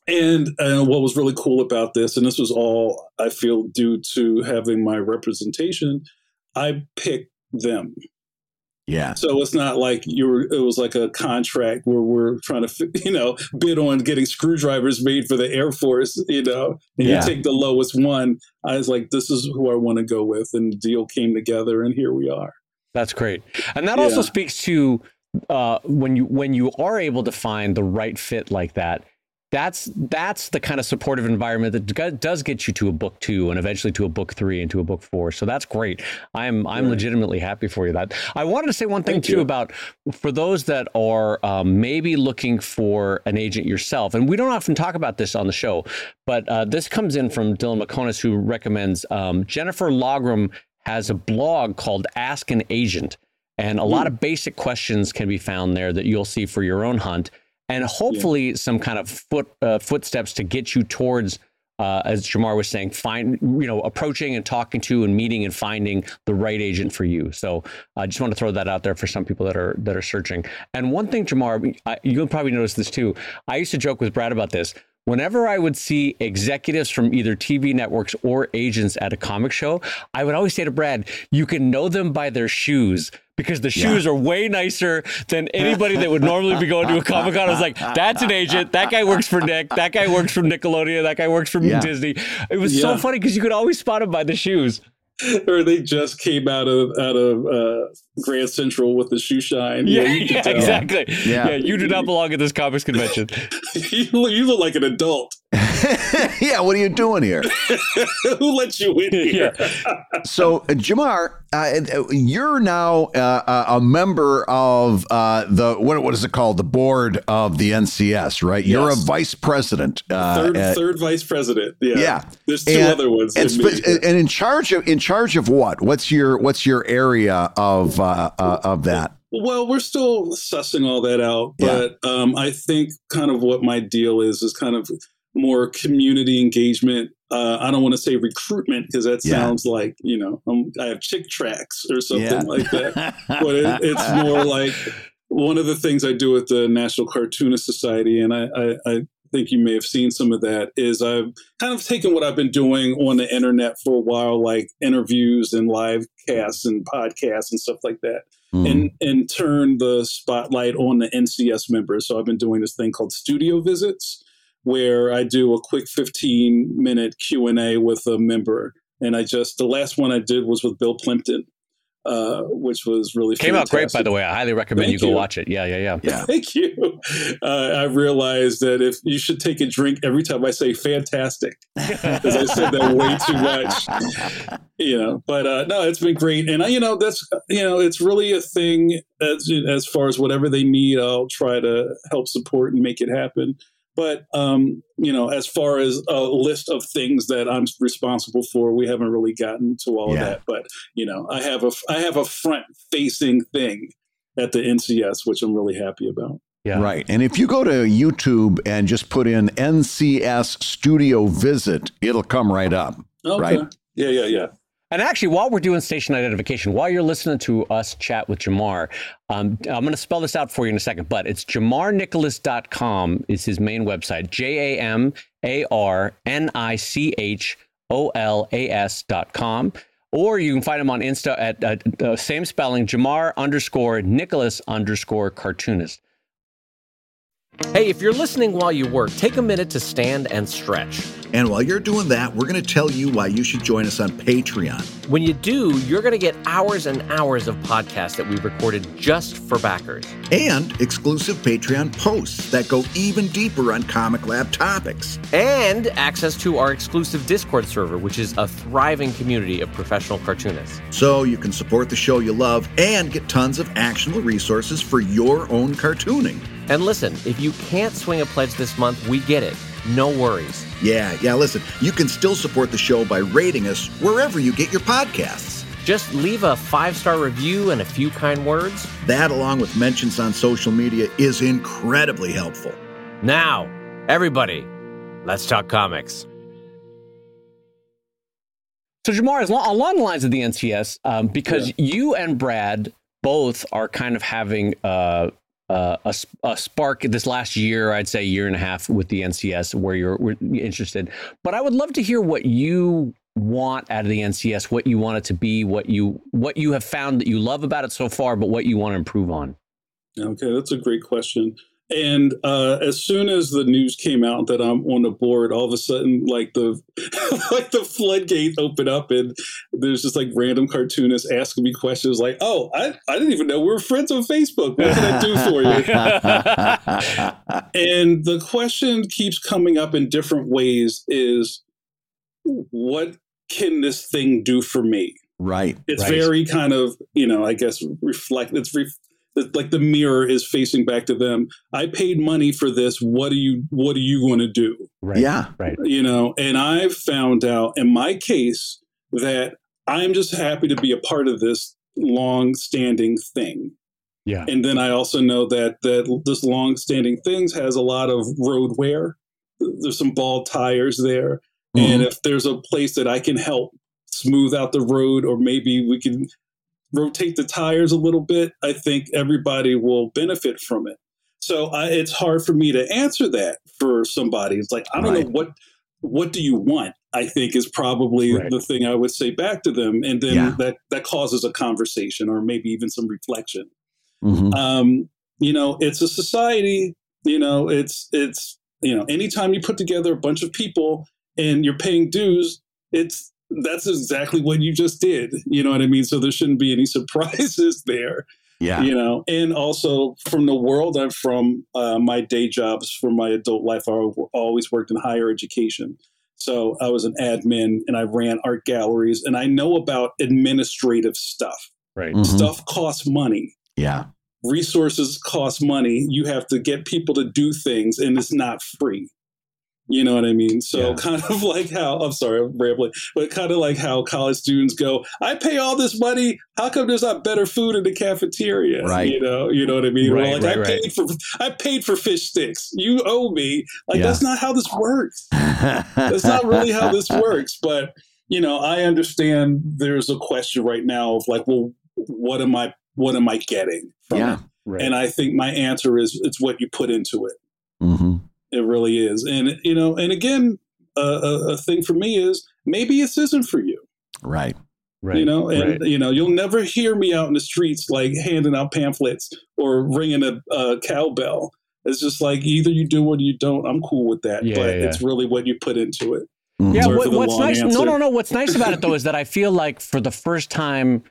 [0.07, 4.01] and, and what was really cool about this, and this was all I feel due
[4.13, 6.03] to having my representation,
[6.55, 7.95] I picked them.
[8.87, 9.15] Yeah.
[9.15, 12.91] So it's not like you were, it was like a contract where we're trying to,
[13.05, 17.19] you know, bid on getting screwdrivers made for the Air Force, you know, and yeah.
[17.19, 18.37] you take the lowest one.
[18.65, 20.49] I was like, this is who I want to go with.
[20.53, 22.53] And the deal came together and here we are.
[22.93, 23.43] That's great.
[23.75, 24.03] And that yeah.
[24.05, 25.01] also speaks to
[25.49, 29.03] uh, when you, when you are able to find the right fit like that,
[29.51, 33.49] that's that's the kind of supportive environment that does get you to a book two
[33.49, 35.31] and eventually to a book three and to a book four.
[35.31, 36.01] So that's great.
[36.33, 36.91] I'm I'm right.
[36.91, 37.93] legitimately happy for you.
[37.93, 39.41] That I wanted to say one thing Thank too you.
[39.41, 39.71] about
[40.11, 44.75] for those that are um, maybe looking for an agent yourself, and we don't often
[44.75, 45.85] talk about this on the show,
[46.25, 50.51] but uh, this comes in from Dylan Meconis who recommends um, Jennifer Laughran
[50.85, 53.15] has a blog called Ask an Agent,
[53.57, 53.89] and a mm.
[53.89, 57.31] lot of basic questions can be found there that you'll see for your own hunt
[57.69, 58.55] and hopefully yeah.
[58.55, 61.39] some kind of foot uh, footsteps to get you towards
[61.79, 65.53] uh, as Jamar was saying, find you know approaching and talking to and meeting and
[65.53, 67.31] finding the right agent for you.
[67.31, 67.63] So
[67.95, 70.01] I just want to throw that out there for some people that are that are
[70.01, 70.43] searching.
[70.73, 73.15] And one thing, Jamar, I, you'll probably notice this too.
[73.47, 74.73] I used to joke with Brad about this.
[75.07, 79.79] Whenever I would see executives from either TV networks or agents at a comic show,
[80.13, 83.69] I would always say to Brad, "You can know them by their shoes." because the
[83.69, 84.11] shoes yeah.
[84.11, 87.47] are way nicer than anybody that would normally be going to a Comic Con.
[87.47, 88.71] I was like, that's an agent.
[88.71, 89.69] That guy works for Nick.
[89.75, 91.03] That guy works for Nickelodeon.
[91.03, 91.79] That guy works for yeah.
[91.79, 92.15] Disney.
[92.49, 92.81] It was yeah.
[92.81, 94.81] so funny because you could always spot him by the shoes.
[95.47, 97.87] or they just came out of out of uh,
[98.21, 99.87] Grand Central with the shoe shine.
[99.87, 101.05] Yeah, yeah, yeah exactly.
[101.25, 101.49] Yeah.
[101.49, 101.55] yeah.
[101.55, 103.27] you do not belong at this comics convention.
[103.73, 105.35] you, look, you look like an adult.
[106.41, 107.43] yeah, what are you doing here?
[108.37, 109.53] Who let you in here?
[110.25, 116.13] so, uh, Jamar, uh, you're now uh, uh, a member of uh, the what, what
[116.13, 116.57] is it called?
[116.57, 118.65] The board of the NCS, right?
[118.65, 118.71] Yes.
[118.71, 120.03] You're a vice president.
[120.09, 121.77] Uh, third, third vice president.
[121.79, 121.97] Yeah.
[121.97, 122.29] Yeah.
[122.45, 123.35] There's two and, other ones.
[123.37, 125.81] And, in and, in charge of in charge of what?
[125.81, 129.17] What's your what's your area of of that?
[129.31, 132.09] Well, we're still sussing all that out, but yeah.
[132.09, 134.89] um, I think kind of what my deal is is kind of
[135.35, 137.11] more community engagement.
[137.29, 139.71] Uh, I don't want to say recruitment because that sounds yeah.
[139.71, 142.41] like you know I'm, i have Chick tracts or something yeah.
[142.41, 143.15] like that.
[143.27, 144.73] but it, it's more like
[145.27, 149.01] one of the things I do with the National Cartoonist Society, and I, I, I
[149.33, 150.71] think you may have seen some of that.
[150.77, 154.41] Is I've kind of taken what I've been doing on the internet for a while,
[154.41, 158.23] like interviews and live and podcasts and stuff like that.
[158.53, 158.71] Mm.
[158.71, 162.07] And and turn the spotlight on the NCS members.
[162.07, 164.23] So I've been doing this thing called studio visits,
[164.63, 168.73] where I do a quick 15 minute Q&A with a member.
[168.99, 171.45] And I just, the last one I did was with Bill Plympton.
[172.07, 173.73] Uh, which was really came fantastic.
[173.73, 173.93] out great.
[173.93, 175.15] By the way, I highly recommend Thank you go you.
[175.15, 175.47] watch it.
[175.47, 175.99] Yeah, yeah, yeah.
[176.03, 176.25] Yeah.
[176.25, 176.99] Thank you.
[177.41, 181.57] Uh, I realized that if you should take a drink every time I say fantastic,
[181.75, 184.59] because I said that way too much.
[184.77, 187.79] You know, but uh, no, it's been great, and I, you know, that's you know,
[187.79, 192.27] it's really a thing as as far as whatever they need, I'll try to help
[192.27, 193.55] support and make it happen.
[193.97, 198.71] But um, you know, as far as a list of things that I'm responsible for,
[198.71, 200.19] we haven't really gotten to all Yeah.
[200.21, 200.41] of that.
[200.47, 203.89] But you know, I have a I have a front facing thing
[204.37, 206.39] at the NCS, which I'm really happy about.
[206.63, 206.79] Yeah.
[206.79, 207.05] Right.
[207.09, 212.51] And if you go to YouTube and just put in NCS Studio Visit, it'll come
[212.51, 212.99] right up.
[213.25, 213.41] Okay.
[213.41, 213.75] Right.
[213.95, 214.47] Yeah, yeah, yeah.
[214.89, 218.89] And actually, while we're doing station identification, while you're listening to us chat with Jamar,
[219.29, 223.25] um, I'm going to spell this out for you in a second, but it's jamarnicholas.com
[223.27, 224.29] is his main website.
[224.29, 227.57] J A M A R N I C H
[227.89, 229.73] O L A S dot com.
[230.13, 235.29] Or you can find him on Insta at uh, same spelling, Jamar underscore Nicholas underscore
[235.29, 235.99] cartoonist.
[237.73, 241.05] Hey, if you're listening while you work, take a minute to stand and stretch.
[241.33, 243.99] And while you're doing that, we're going to tell you why you should join us
[243.99, 245.07] on Patreon.
[245.09, 248.87] When you do, you're going to get hours and hours of podcasts that we've recorded
[248.97, 250.05] just for backers.
[250.31, 255.19] And exclusive Patreon posts that go even deeper on ComicLab topics.
[255.33, 260.81] And access to our exclusive Discord server, which is a thriving community of professional cartoonists.
[260.91, 265.01] So you can support the show you love and get tons of actionable resources for
[265.01, 266.39] your own cartooning.
[266.69, 269.55] And listen, if you can't swing a pledge this month, we get it.
[269.89, 270.65] No worries.
[270.81, 274.71] Yeah, yeah, listen, you can still support the show by rating us wherever you get
[274.71, 275.63] your podcasts.
[275.85, 278.85] Just leave a five star review and a few kind words.
[279.05, 282.73] That, along with mentions on social media, is incredibly helpful.
[283.23, 283.69] Now,
[284.09, 284.65] everybody,
[285.25, 286.27] let's talk comics.
[289.05, 292.91] So, Jamar, as lo- along the lines of the NCS, um, because you and Brad
[293.23, 295.29] both are kind of having uh,
[295.69, 299.21] uh, a, a spark this last year, I'd say year and a half with the
[299.21, 301.11] NCS, where you're, were interested.
[301.43, 304.97] But I would love to hear what you want out of the NCS, what you
[304.97, 307.91] want it to be, what you what you have found that you love about it
[307.91, 309.55] so far, but what you want to improve on.
[310.17, 311.55] Okay, that's a great question.
[311.89, 315.63] And uh, as soon as the news came out that I'm on the board, all
[315.63, 316.81] of a sudden, like the
[317.51, 319.33] like the floodgate opened up, and
[319.71, 323.61] there's just like random cartoonists asking me questions, like, "Oh, I, I didn't even know
[323.61, 324.77] we were friends on Facebook.
[324.77, 325.69] What can I do for you?"
[327.73, 331.63] and the question keeps coming up in different ways: is
[332.43, 333.15] what
[333.49, 335.15] can this thing do for me?
[335.39, 335.77] right.
[335.87, 336.11] it's Right.
[336.11, 338.97] very kind of you know i guess reflect it's re, it's
[339.53, 343.35] like the mirror is facing back to them i paid money for this what are
[343.35, 345.19] you what are you going to do Right.
[345.19, 345.47] Yeah.
[345.57, 345.77] Right.
[345.83, 348.79] you know and i've found out in my case
[349.11, 349.55] that
[349.87, 353.71] i'm just happy to be a part of this long standing thing
[354.25, 354.45] Yeah.
[354.47, 358.25] and then i also know that that this long standing things has a lot of
[358.39, 359.17] road wear
[359.59, 361.41] there's some bald tires there
[361.75, 361.91] mm-hmm.
[361.91, 363.71] and if there's a place that I can help
[364.11, 366.27] smooth out the road, or maybe we can
[366.93, 370.97] rotate the tires a little bit, I think everybody will benefit from it.
[371.41, 374.57] So I, it's hard for me to answer that for somebody.
[374.57, 375.25] It's like I don't Right.
[375.25, 375.49] know what
[376.01, 376.93] what do you want.
[377.13, 378.49] I think is probably Right.
[378.51, 380.55] the thing I would say back to them, and then Yeah.
[380.59, 383.65] that that causes a conversation or maybe even some reflection
[384.23, 384.53] Mhm.
[384.55, 386.95] um, you know, it's a society.
[387.23, 391.05] You know, it's it's you know, anytime you put together a bunch of people
[391.37, 395.33] and you're paying dues, it's that's exactly what you just did.
[395.45, 396.03] You know what I mean?
[396.03, 398.25] So there shouldn't be any surprises there.
[398.59, 398.81] Yeah.
[398.81, 403.29] You know, and also from the world I'm from, uh, my day jobs for my
[403.29, 403.91] adult life, I
[404.33, 405.95] always worked in higher education.
[406.37, 411.15] So I was an admin and I ran art galleries, and I know about administrative
[411.15, 411.69] stuff.
[411.95, 412.13] Right.
[412.13, 412.25] Mhm.
[412.25, 414.05] Stuff costs money Yeah.
[414.43, 416.05] resources cost money.
[416.09, 419.07] You have to get people to do things, and it's not free.
[419.89, 420.59] You know what I mean?
[420.61, 420.95] So Yeah.
[420.95, 424.73] kind of like how I'm sorry, I'm rambling, but kind of like how college students
[424.73, 426.39] go, I pay all this money.
[426.57, 428.83] How come there's not better food in the cafeteria?
[428.85, 429.07] Right.
[429.09, 430.11] You know, you know what I mean?
[430.11, 430.81] Right, like right, I right.
[430.81, 431.05] paid for
[431.39, 432.69] I paid for fish sticks.
[432.73, 433.65] You owe me.
[433.87, 434.07] Like Yeah.
[434.07, 435.27] that's not how this works.
[435.31, 437.57] That's not really how this works.
[437.61, 437.93] But
[438.27, 442.73] you know, I understand there's a question right now of like, well, what am I
[442.95, 444.39] what am I getting Yeah.
[444.65, 444.81] Right.
[444.81, 447.33] And I think my answer is it's what you put into it.
[447.79, 448.17] hmm
[448.51, 449.23] It really is.
[449.23, 450.57] And, you know, and again,
[450.97, 453.81] a, a, a thing for me is maybe this isn't for you,
[454.23, 454.55] Right.
[455.01, 455.17] right.
[455.17, 455.81] you know, and, right.
[455.81, 459.83] you know, you'll never hear me out in the streets like handing out pamphlets or
[459.83, 461.51] ringing a, a cowbell.
[461.85, 463.65] It's just like either you do or you don't.
[463.65, 464.43] I'm cool with that.
[464.43, 466.23] Yeah, but yeah, it's really what you put into it.
[466.61, 466.73] Mhm.
[466.75, 467.61] Yeah, what, what's long nice?
[467.61, 468.09] No, no, no.
[468.09, 471.03] What's nice about it though is that I feel like for the first time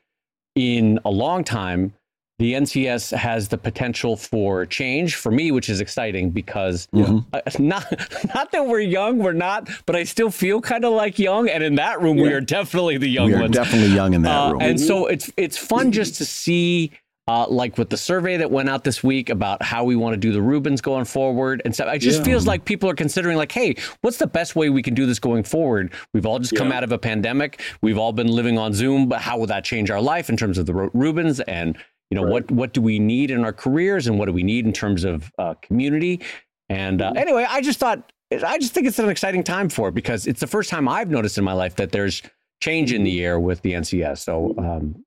[0.55, 1.95] in a long time,
[2.39, 7.19] the NCS has the potential for change for me, which is exciting because mm-hmm.
[7.33, 7.91] uh, not
[8.35, 11.49] not that we're young, we're not, but I still feel kind of like young.
[11.49, 12.25] And in that room, yeah.
[12.25, 13.35] we are definitely the young ones.
[13.35, 13.55] we are ones.
[13.55, 14.63] Definitely young in that uh, room.
[14.63, 14.87] And mm-hmm.
[14.87, 16.93] so it's it's fun just to see
[17.29, 20.17] uh, like with the survey that went out this week about how we want to
[20.17, 21.93] do the Reubens going forward and stuff.
[21.93, 22.25] It just yeah.
[22.25, 25.19] feels like people are considering like, hey, what's the best way we can do this
[25.19, 25.93] going forward?
[26.13, 26.59] We've all just yeah.
[26.59, 27.63] come out of a pandemic.
[27.81, 30.57] We've all been living on Zoom, but how will that change our life in terms
[30.57, 31.77] of the Reubens and
[32.11, 32.33] you know right.
[32.33, 35.05] what what do we need in our careers and what do we need in terms
[35.05, 36.21] of uh, community?
[36.69, 37.19] And uh, mm-hmm.
[37.19, 40.41] anyway, I just thought I just think it's an exciting time for it because it's
[40.41, 42.23] the first time I've noticed in my life that there's
[42.61, 44.19] change in the air with the NCS.
[44.19, 45.05] So um,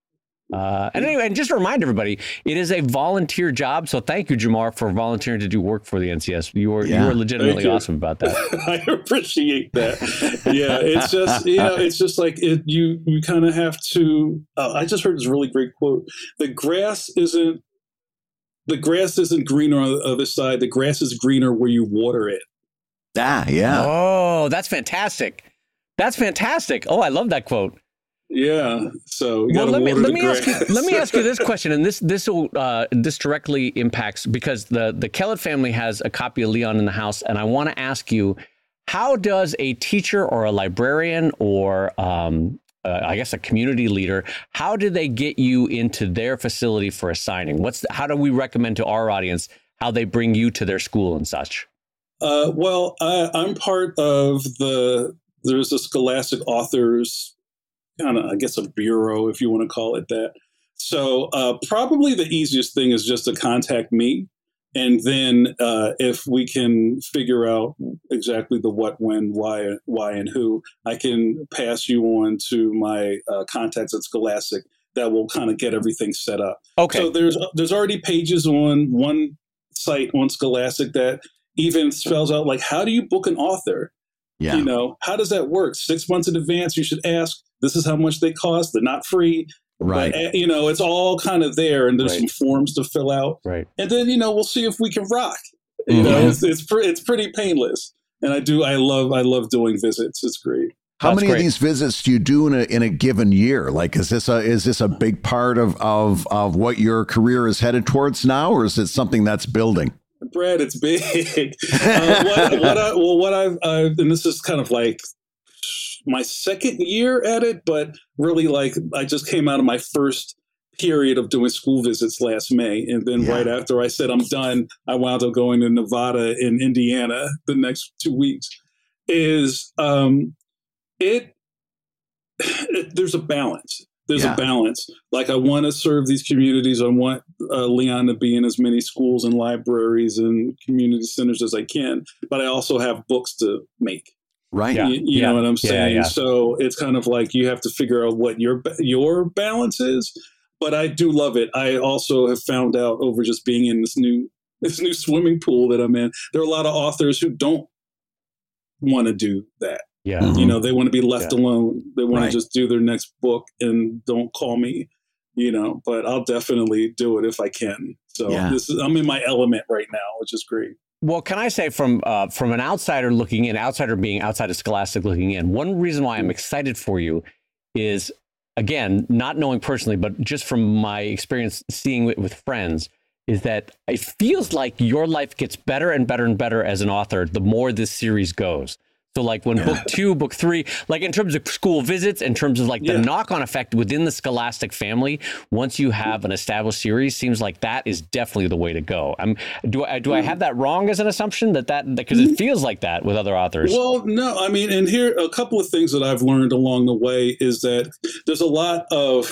[0.51, 3.87] uh, and anyway, and just to remind everybody, it is a volunteer job.
[3.87, 6.55] So thank you, Jamar, for volunteering to do work for the NCS.
[6.55, 7.01] You are yeah.
[7.01, 7.71] you were legitimately you.
[7.71, 8.35] awesome about that.
[8.87, 9.99] I appreciate that.
[10.45, 14.43] Yeah, it's just you know, it's just like it, you you kind of have to.
[14.57, 16.07] Uh, I just heard this really great quote:
[16.39, 17.61] "The grass isn't
[18.65, 20.59] the grass isn't greener on the other side.
[20.59, 22.41] The grass is greener where you water it."
[23.17, 23.83] Ah, yeah.
[23.85, 25.43] Oh, that's fantastic.
[25.97, 26.85] That's fantastic.
[26.87, 27.79] Oh, I love that quote.
[28.29, 28.89] Yeah.
[29.05, 31.83] So well, let me let me ask you let me ask you this question, and
[31.83, 36.43] this this will uh, this directly impacts because the the Kellett family has a copy
[36.43, 38.37] of Leon in the house, and I want to ask you,
[38.87, 44.23] how does a teacher or a librarian or um, uh, I guess a community leader,
[44.51, 47.61] how do they get you into their facility for a signing?
[47.61, 50.79] What's the, how do we recommend to our audience how they bring you to their
[50.79, 51.67] school and such?
[52.21, 57.35] Uh, well, I, I'm part of the there's a Scholastic Authors
[57.99, 60.33] kind of, I guess, a bureau, if you want to call it that.
[60.75, 64.27] So uh, probably the easiest thing is just to contact me.
[64.75, 67.75] And then uh, if we can figure out
[68.11, 73.17] exactly the what, when, why, why, and who, I can pass you on to my
[73.27, 74.63] uh, contacts at Scholastic
[74.95, 76.59] that will kind of get everything set up.
[76.77, 76.99] Okay.
[76.99, 79.37] So there's there's already pages on one
[79.73, 81.21] site on Scholastic that
[81.55, 83.91] even spells out like how do you book an author?
[84.39, 84.55] Yeah.
[84.55, 85.75] You know, how does that work?
[85.75, 88.73] Six months in advance, you should ask this is how much they cost.
[88.73, 89.47] They're not free.
[89.79, 90.11] Right.
[90.11, 92.19] But, you know, it's all kind of there, and there's right.
[92.19, 93.39] some forms to fill out.
[93.45, 93.67] Right.
[93.77, 95.37] And then you know, we'll see if we can rock.
[95.87, 96.03] You mm-hmm.
[96.03, 99.79] know, it's it's, pre- it's pretty painless, and I do I love I love doing
[99.81, 100.23] visits.
[100.23, 100.73] It's great.
[100.99, 101.37] How That's many great.
[101.37, 103.71] of these visits do you do in a in a given year?
[103.71, 107.47] Like, is this a is this a big part of of of what your career
[107.47, 109.93] is headed towards now, or is it something that's building?
[110.33, 111.01] Brad, it's big.
[111.73, 114.99] uh, what, what I, well, what I've, I've and this is kind of like
[116.09, 120.35] my second year at it, but really like I just came out of my first
[120.79, 122.85] period of doing school visits last May.
[122.87, 123.31] And then yeah.
[123.31, 127.55] right after I said I'm done, I wound up going to Nevada and Indiana the
[127.55, 128.49] next two weeks.
[129.07, 130.35] Is um,
[130.99, 131.35] it,
[132.39, 133.85] it there's a balance.
[134.07, 134.33] There's yeah.
[134.33, 134.89] a balance.
[135.11, 136.81] Like I want to serve these communities.
[136.81, 141.43] I want uh, Leon to be in as many schools and libraries and community centers
[141.43, 142.03] as I can.
[142.29, 144.11] But I also have books to make.
[144.51, 144.75] Right.
[144.75, 144.87] Yeah.
[144.87, 145.27] You, you yeah.
[145.27, 145.95] know what I'm saying?
[145.95, 149.79] Yeah, so it's kind of like you have to figure out what your your balance
[149.79, 150.11] is.
[150.59, 151.49] But I do love it.
[151.53, 154.29] I also have found out over just being in this new
[154.61, 156.11] this new swimming pool that I'm in.
[156.33, 157.67] There are a lot of authors who don't
[158.81, 159.81] want to do that.
[160.03, 160.21] Yeah.
[160.21, 160.39] Mm-hmm.
[160.39, 161.83] You know, they want to be left alone.
[161.95, 162.31] They want right.
[162.31, 164.89] to just do their next book and don't call me,
[165.35, 167.95] you know, but I'll definitely do it if I can.
[168.07, 170.75] So this is I'm in my element right now, which is great.
[171.01, 174.57] Well, can I say from uh, from an outsider looking in, outsider being outside of
[174.57, 177.23] Scholastic looking in, one reason why I'm excited for you
[177.73, 178.11] is
[178.57, 182.89] again not knowing personally, but just from my experience seeing it with friends,
[183.27, 186.89] is that it feels like your life gets better and better and better as an
[186.89, 188.77] author the more this series goes.
[189.15, 189.65] So like when yeah.
[189.65, 192.93] book two, book three, like in terms of school visits, in terms of like the
[192.93, 193.01] yeah.
[193.01, 195.19] knock-on effect within the Scholastic family,
[195.49, 199.15] once you have an established series, seems like that is definitely the way to go.
[199.17, 199.35] I'm
[199.67, 200.25] do I do I mm.
[200.25, 202.37] have that wrong as an assumption that that because it mm.
[202.37, 203.71] feels like that with other authors?
[203.71, 206.93] Well, no, I mean, and here a couple of things that I've learned along the
[206.93, 207.91] way is that
[208.27, 209.31] there's a lot of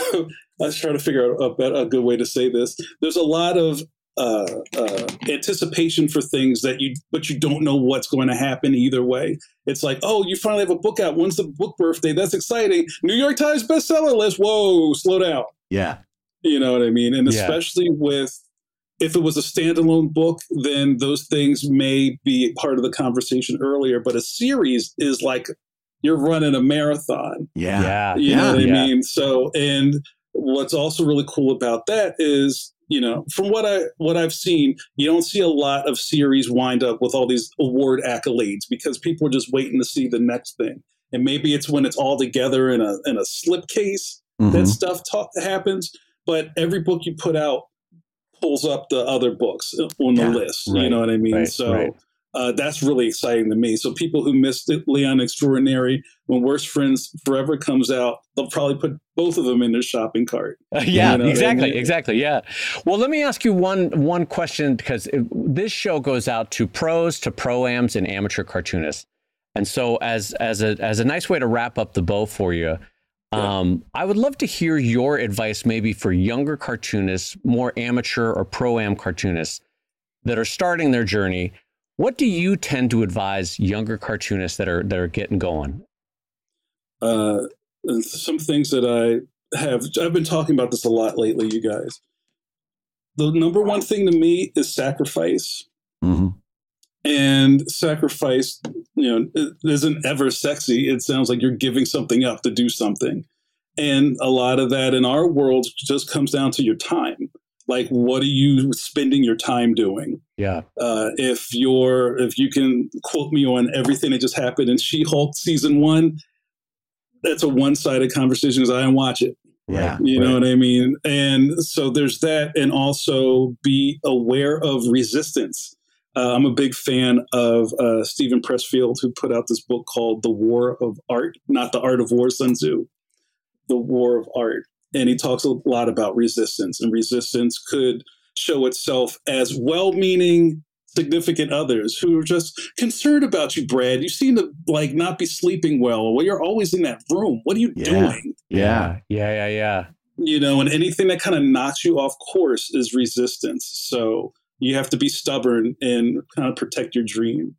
[0.59, 2.75] I was trying to figure out a, a good way to say this.
[2.99, 3.83] There's a lot of
[4.17, 8.73] uh, uh, anticipation for things that you, but you don't know what's going to happen
[8.73, 9.37] either way.
[9.65, 11.15] It's like, oh, you finally have a book out.
[11.15, 12.13] When's the book birthday?
[12.13, 12.87] That's exciting.
[13.03, 14.37] New York Times bestseller list.
[14.37, 15.43] Whoa, slow down.
[15.69, 15.99] Yeah.
[16.41, 17.13] You know what I mean?
[17.13, 17.41] And yeah.
[17.41, 18.39] especially with,
[18.99, 23.59] if it was a standalone book, then those things may be part of the conversation
[23.61, 23.99] earlier.
[23.99, 25.47] But a series is like
[26.01, 27.49] you're running a marathon.
[27.53, 27.81] Yeah.
[27.81, 28.15] Yeah.
[28.15, 28.35] You yeah.
[28.37, 29.03] know what I mean?
[29.03, 29.95] So, and
[30.31, 34.75] what's also really cool about that is you know, from what I what I've seen,
[34.95, 38.97] you don't see a lot of series wind up with all these award accolades because
[38.97, 40.81] people are just waiting to see the next thing.
[41.11, 44.51] And maybe it's when it's all together in a in a slipcase mm-hmm.
[44.51, 45.01] that stuff
[45.41, 45.91] happens.
[46.25, 47.63] but every book you put out
[48.41, 50.67] pulls up the other books on the Yeah, list.
[50.67, 51.35] right, you know what I mean?
[51.35, 51.91] right, so right.
[52.37, 53.75] Uh, that's really exciting to me.
[53.75, 58.75] So people who missed it, Leon Extraordinary, when Worst Friends Forever comes out, they'll probably
[58.75, 60.59] put both of them in their shopping cart.
[60.75, 62.21] Uh, yeah, You know exactly, exactly.
[62.21, 62.41] Yeah.
[62.85, 66.67] Well, let me ask you one one question because it, this show goes out to
[66.67, 69.07] pros, to proams, and amateur cartoonists.
[69.55, 72.53] And so, as as a as a nice way to wrap up the bow for
[72.53, 72.77] you,
[73.31, 78.45] um, I would love to hear your advice, maybe for younger cartoonists, more amateur or
[78.45, 79.61] pro am cartoonists
[80.23, 81.53] that are starting their journey.
[81.97, 85.83] What do you tend to advise younger cartoonists that are that are getting going?
[87.01, 87.43] Uh,
[88.01, 92.01] some things that I have, I've been talking about this a lot lately, you guys.
[93.15, 95.65] The number one thing to me is sacrifice.
[96.01, 96.29] hmm
[97.03, 98.59] and sacrifice
[98.95, 103.23] you know, isn't ever sexy it sounds like you're giving something up to do something
[103.77, 107.29] and a lot of that in our world just comes down to your time
[107.67, 110.61] like what are you spending your time doing Yeah.
[110.79, 115.35] uh, if you're if you can quote me on everything that just happened in she-hulk
[115.37, 116.17] season one
[117.23, 119.35] that's a one-sided conversation because i didn't watch it
[119.67, 119.97] Yeah.
[120.01, 120.95] you know what I mean?
[121.03, 125.75] And so there's that, and also be aware of resistance.
[126.15, 130.23] Uh, I'm a big fan of uh, Steven Pressfield, who put out this book called
[130.23, 132.87] The War of Art, not the Art of War, Sun Tzu,
[133.67, 134.63] The War of Art.
[134.93, 138.03] And he talks a lot about resistance, and resistance could
[138.35, 140.63] show itself as well meaning
[140.95, 144.01] significant others who are just concerned about you, Brad.
[144.01, 146.13] You seem to like not be sleeping well.
[146.13, 147.41] Well, you're always in that room.
[147.43, 147.85] What are you Yeah.
[147.85, 148.33] doing?
[148.49, 148.99] Yeah.
[149.09, 149.31] Yeah.
[149.33, 149.47] Yeah.
[149.47, 149.85] Yeah.
[150.19, 153.69] you know, and anything that kind of knocks you off course is resistance.
[153.71, 157.55] So you have to be stubborn and kind of protect your dream.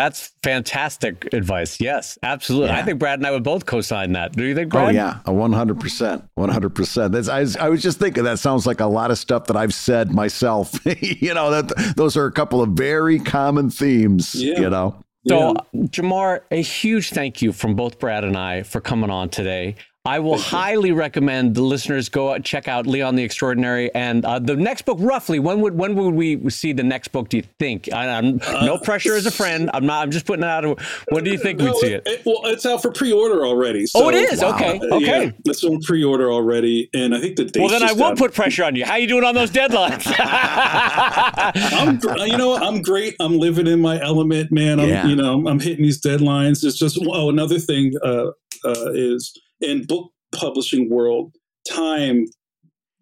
[0.00, 1.78] That's fantastic advice.
[1.78, 2.70] Yes, absolutely.
[2.70, 4.32] I think Brad and I would both co-sign that.
[4.32, 4.88] Do you think, Brad?
[4.88, 7.12] Oh yeah, one hundred percent, one hundred percent.
[7.12, 9.58] That's I was, I was just thinking that sounds like a lot of stuff that
[9.58, 10.74] I've said myself.
[11.02, 14.34] you know that those are a couple of very common themes.
[14.34, 14.58] Yeah.
[14.58, 15.04] You know.
[15.28, 15.82] So, Yeah.
[15.88, 19.76] Jamar, a huge thank you from both Brad and I for coming on today.
[20.06, 24.38] I will highly recommend the listeners go out, check out Leon the Extraordinary and uh,
[24.38, 24.96] the next book.
[24.98, 27.28] Roughly, when would when would we see the next book?
[27.28, 27.92] Do you think?
[27.92, 29.68] I, I'm, no pressure as a friend.
[29.74, 30.02] I'm not.
[30.02, 30.64] I'm just putting it out.
[30.64, 30.78] of-
[31.10, 32.22] When do you think we'd No, see it?
[32.24, 33.82] well, it's out for pre-order already.
[33.94, 34.40] Oh, so- it is.
[34.40, 34.54] wow.
[34.54, 34.78] Okay.
[34.78, 35.24] Uh, Okay.
[35.26, 37.60] yeah, it's on pre-order already, and I think the date.
[37.60, 38.86] Well, then I will put pressure on you.
[38.86, 40.06] How are you doing on those deadlines?
[40.18, 42.56] I'm, you know.
[42.56, 43.16] I'm great.
[43.20, 44.80] I'm living in my element, man.
[44.80, 45.06] I'm, Yeah.
[45.06, 46.64] you know, I'm hitting these deadlines.
[46.64, 48.28] It's just, oh, another thing uh,
[48.64, 51.34] uh, is in book publishing world,
[51.68, 52.26] time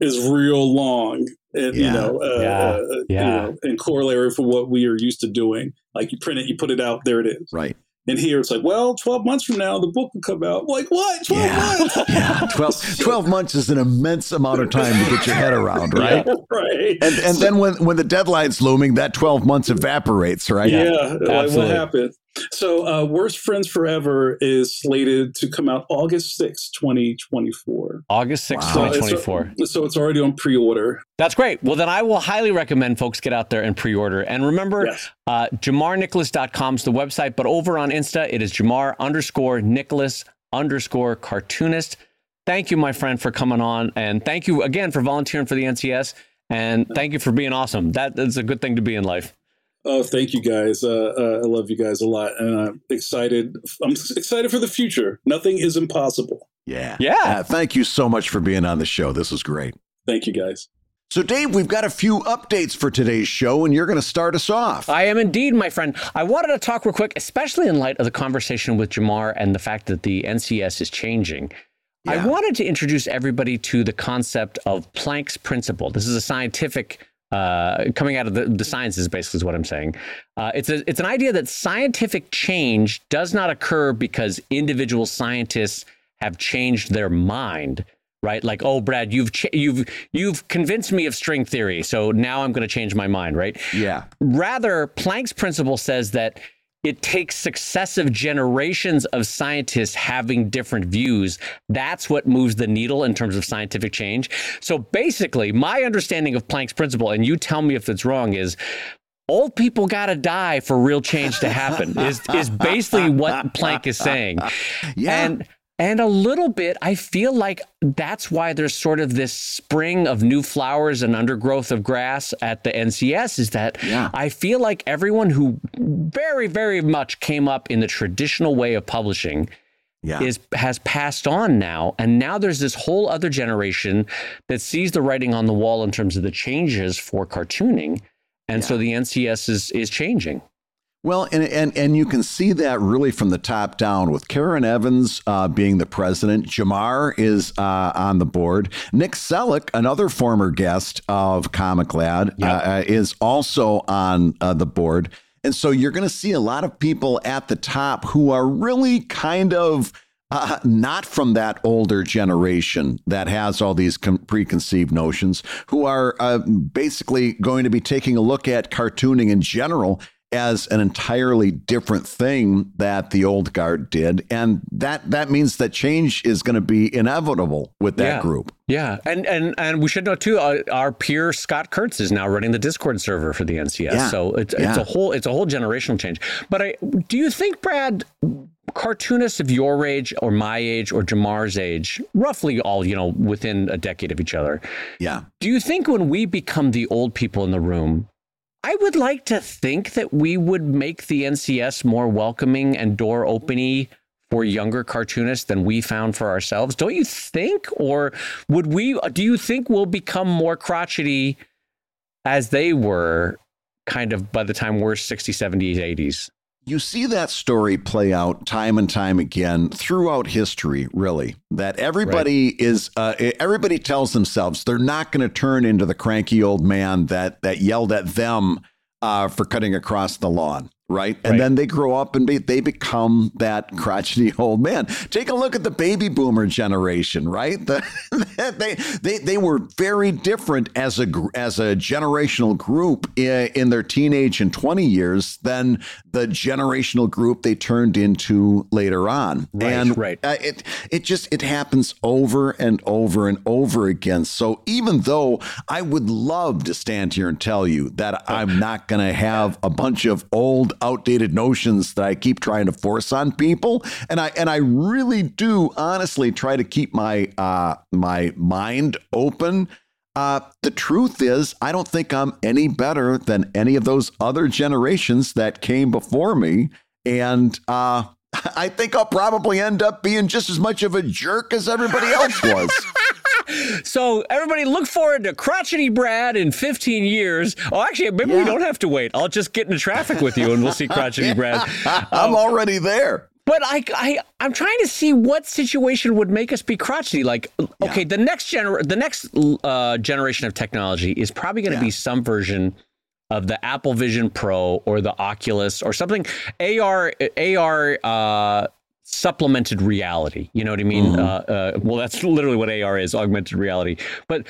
[0.01, 1.27] is real long.
[1.55, 1.93] And, you Yeah.
[1.93, 2.69] know, uh, Yeah.
[2.71, 2.79] uh,
[3.09, 5.73] you know, and corollary for what we are used to doing.
[5.95, 7.49] Like you print it, you put it out, there it is.
[7.53, 7.77] Right.
[8.07, 10.67] And here it's like, well, 12 months from now, the book will come out.
[10.67, 11.27] Like, what?
[11.27, 11.77] 12 Yeah.
[11.79, 11.97] months?
[12.09, 12.47] Yeah.
[12.55, 16.25] 12, 12 months is an immense amount of time to get your head around, right?
[16.51, 16.97] right.
[17.03, 20.71] And and then when when the deadline's looming, that 12 months evaporates, right?
[20.71, 22.13] Yeah, like what happened?
[22.53, 28.03] So, uh, Worst Friends Forever is slated to come out August 6th, 2024.
[28.09, 28.73] August 6th, Wow.
[28.75, 29.53] So it's- 2024.
[29.67, 31.03] So it's already on pre-order.
[31.19, 31.63] That's great.
[31.63, 34.21] Well, then I will highly recommend folks get out there and pre-order.
[34.23, 35.11] And remember, Yes.
[35.27, 41.17] uh, JamarNicholas.com is the website, but over on Insta, it is Jamar underscore Nicholas underscore
[41.17, 41.97] cartoonist.
[42.47, 43.93] Thank you, my friend, for coming on.
[43.97, 46.15] And thank you again for volunteering for the NCS.
[46.51, 47.93] And thank you for being awesome.
[47.93, 49.35] That is a good thing to be in life.
[49.85, 50.83] Oh, thank you guys.
[50.83, 53.57] Uh, uh, I love you guys a lot, and I'm excited.
[53.83, 55.21] I'm excited for the future.
[55.25, 56.49] Nothing is impossible.
[56.67, 56.97] Yeah.
[57.01, 57.17] Yeah.
[57.25, 59.13] Uh, thank you so much for being on the show.
[59.13, 59.75] This was great.
[60.07, 60.69] Thank you guys.
[61.11, 64.35] So, Dave, we've got a few updates for today's show, and you're going to start
[64.35, 64.91] us off.
[64.91, 65.97] I am indeed, my friend.
[66.15, 69.55] I wanted to talk real quick, especially in light of the conversation with Jamar and
[69.55, 71.51] the fact that the NCS is changing.
[72.07, 75.91] I wanted to introduce everybody to the concept of Planck's principle.
[75.91, 79.65] This is a scientific uh, coming out of the, the sciences, basically, is what I'm
[79.65, 79.95] saying.
[80.37, 85.85] Uh, it's a, it's an idea that scientific change does not occur because individual scientists
[86.21, 87.85] have changed their mind.
[88.21, 92.43] Right, like, oh, Brad, you've ch- you've you've convinced me of string theory, so now
[92.43, 93.37] I'm going to change my mind.
[93.37, 93.57] Right?
[93.73, 94.07] Yeah.
[94.21, 96.41] Rather, Planck's principle says that
[96.85, 101.39] it takes successive generations of scientists having different views.
[101.69, 104.31] That's what moves the needle in terms of scientific change.
[104.61, 108.57] So basically, my understanding of Planck's principle, and you tell me if it's wrong, is
[109.29, 113.87] old people got to die for real change to happen, is, is basically what Planck
[113.87, 114.39] is saying.
[114.97, 115.25] Yeah.
[115.25, 115.49] And
[115.79, 120.23] and a little bit, I feel like that's why there's sort of this spring of
[120.23, 124.11] new flowers and undergrowth of grass at the NCS is that Yeah.
[124.13, 128.87] I feel like everyone who very, very much came up in the traditional way of
[128.87, 129.49] publishing
[130.03, 130.23] yeah.
[130.23, 134.07] is has passed on now and now there's this whole other generation
[134.49, 138.01] that sees the writing on the wall in terms of the changes for cartooning
[138.47, 138.69] and yeah.
[138.69, 140.41] so the NCS is is changing
[141.05, 144.65] well, and, and and you can see that really from the top down with Karen
[144.65, 146.47] Evans uh, being the president.
[146.47, 148.73] Jamar is uh, on the board.
[148.93, 152.63] Nick Seluk, another former guest of ComicLab, yep.
[152.65, 155.11] uh, is also on uh, the board.
[155.45, 158.47] And so you're going to see a lot of people at the top who are
[158.47, 159.93] really kind of
[160.31, 166.17] uh, not from that older generation that has all these com- preconceived notions, who are
[166.21, 170.01] uh, basically going to be taking a look at cartooning in general
[170.33, 175.73] as an entirely different thing that the old guard did and that that means that
[175.73, 178.21] change is going to be inevitable with that yeah.
[178.21, 182.13] group yeah and and and we should know too uh, our peer scott kurtz is
[182.13, 184.09] now running the discord server for the ncs yeah.
[184.09, 184.69] so it's, yeah.
[184.69, 186.21] it's a whole it's a whole generational change
[186.51, 186.75] but i
[187.09, 188.05] do you think brad
[188.75, 193.69] cartoonists of your age or my age or jamar's age roughly all you know within
[193.71, 194.61] a decade of each other
[195.01, 198.07] yeah do you think when we become the old people in the room
[198.65, 203.27] I would like to think that we would make the NCS more welcoming and door
[203.27, 203.89] opening
[204.31, 206.75] for younger cartoonists than we found for ourselves.
[206.75, 207.67] Don't you think?
[207.77, 208.13] Or
[208.49, 211.39] would we, do you think we'll become more crotchety
[212.25, 213.39] as they were
[213.87, 216.31] kind of by the time we're 60s, 70s, 80s?
[216.69, 221.37] You see that story play out time and time again throughout history, really.
[221.51, 222.61] That everybody right.
[222.61, 227.07] is, uh, everybody tells themselves they're not going to turn into the cranky old man
[227.07, 228.61] that that yelled at them
[229.01, 231.17] uh, for cutting across the lawn right?
[231.23, 231.39] And right.
[231.39, 234.87] then they grow up and be, they become that crotchety old man.
[235.11, 237.65] Take a look at the baby boomer generation, right?
[237.65, 237.85] The,
[238.57, 243.83] they, they, they were very different as a, as a generational group in, in their
[243.83, 249.49] teenage and 20 years than the generational group they turned into later on.
[249.53, 250.19] Right, and right.
[250.23, 254.25] Uh, it, it just, it happens over and over and over again.
[254.25, 258.89] So even though I would love to stand here and tell you that I'm not
[258.89, 263.13] going to have a bunch of old outdated notions that I keep trying to force
[263.13, 268.33] on people, and I and I really do honestly try to keep my uh, my
[268.37, 269.69] mind open.
[270.17, 274.49] Uh, the truth is, I don't think I'm any better than any of those other
[274.49, 276.71] generations that came before me,
[277.05, 278.05] and uh,
[278.57, 282.09] I think I'll probably end up being just as much of a jerk as everybody
[282.09, 282.71] else was.
[283.85, 287.57] so everybody look forward to crotchety Brad in 15 years.
[287.73, 288.39] Oh, actually, maybe yeah.
[288.39, 289.11] we don't have to wait.
[289.15, 291.69] I'll just get into traffic with you and we'll see crotchety Brad.
[291.87, 293.29] I'm um, already there.
[293.45, 297.25] But I, I, I'm trying to see what situation would make us be crotchety.
[297.25, 297.51] Like,
[297.83, 298.07] okay, yeah.
[298.07, 299.31] the next gener, the next
[299.65, 301.85] uh, generation of technology is probably going to yeah.
[301.85, 302.75] be some version
[303.31, 306.27] of the Apple Vision Pro or the Oculus or something
[306.61, 308.67] AR AR uh,
[309.11, 310.51] supplemented reality.
[310.53, 311.07] You know what I mean?
[311.07, 311.19] Mm-hmm.
[311.19, 313.97] Uh, uh, well, that's literally what AR is, augmented reality.
[314.29, 314.47] But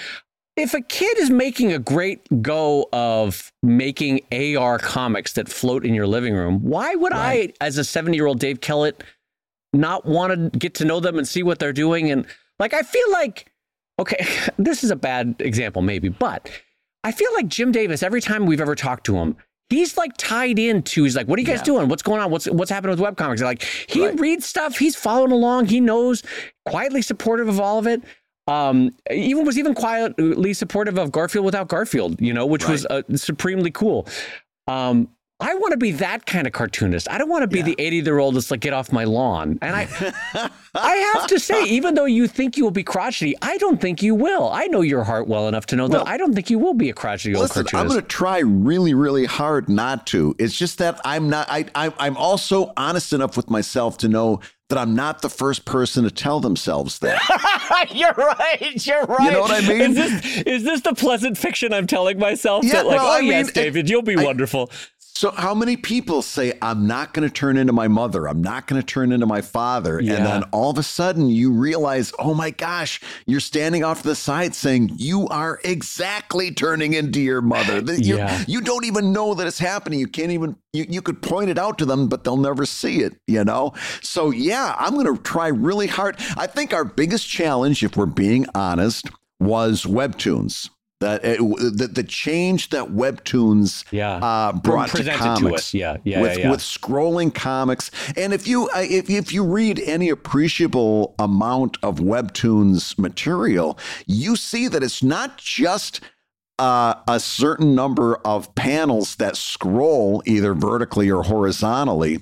[0.57, 5.95] if a kid is making a great go of making AR comics that float in
[5.95, 7.55] your living room, why would right.
[7.61, 9.05] I, as a 70 year old Dave Kellett,
[9.73, 12.11] not want to get to know them and see what they're doing?
[12.11, 12.27] And
[12.59, 13.53] like, I feel like,
[14.01, 14.27] okay,
[14.59, 16.51] this is a bad example, maybe, but
[17.05, 19.37] I feel like Jim Davis, every time we've ever talked to him,
[19.71, 21.65] he's like tied into he's like what are you guys yeah.
[21.65, 24.19] doing what's going on what's what's happening with webcomics like he right.
[24.19, 26.23] reads stuff he's following along he knows
[26.67, 28.03] quietly supportive of all of it
[28.49, 32.73] um, even was even quietly supportive of Garfield without Garfield, you know, which right.
[32.73, 34.09] was uh, supremely cool.
[34.67, 35.11] Um,
[35.41, 37.09] I want to be that kind of cartoonist.
[37.09, 37.67] I don't want to be yeah.
[37.67, 39.57] the 80 year old that's like, get off my lawn.
[39.63, 39.89] And I,
[40.75, 44.03] I have to say, even though you think you will be crotchety, I don't think
[44.03, 44.49] you will.
[44.49, 46.75] I know your heart well enough to know well, that I don't think you will
[46.75, 47.75] be a crotchety old listen, cartoonist.
[47.75, 50.35] I'm going to try really, really hard not to.
[50.41, 54.41] It's just that I'm not, I, I, I'm also honest enough with myself to know
[54.69, 57.89] that I'm not the first person to tell themselves that.
[57.95, 58.87] You're right.
[58.87, 59.25] You're right.
[59.25, 59.81] You know what I mean?
[59.81, 62.65] Is this, is this the pleasant fiction I'm telling myself?
[62.65, 64.71] Yeah, that like, well, oh I yes, mean, David, you'll be I, wonderful.
[65.19, 68.29] So, how many people say, I'm not going to turn into my mother?
[68.29, 70.01] I'm not going to turn into my father.
[70.01, 70.13] Yeah.
[70.13, 74.07] And then all of a sudden you realize, oh my gosh, you're standing off to
[74.07, 77.83] the side saying, you are exactly turning into your mother.
[77.99, 78.45] yeah.
[78.47, 79.99] You don't even know that it's happening.
[79.99, 83.01] You can't even, you, you could point it out to them, but they'll never see
[83.01, 83.75] it, you know?
[84.01, 86.15] So, yeah, I'm going to try really hard.
[86.37, 89.09] I think our biggest challenge, if we're being honest,
[89.41, 94.17] was Webtoons that it, the, the change that webtoons yeah.
[94.17, 96.51] uh, brought to comics to yeah yeah with, yeah, yeah.
[96.51, 102.99] with scrolling comics and if you if, if you read any appreciable amount of webtoons
[102.99, 106.01] material you see that it's not just
[106.59, 112.19] uh, a certain number of panels that scroll either vertically or horizontally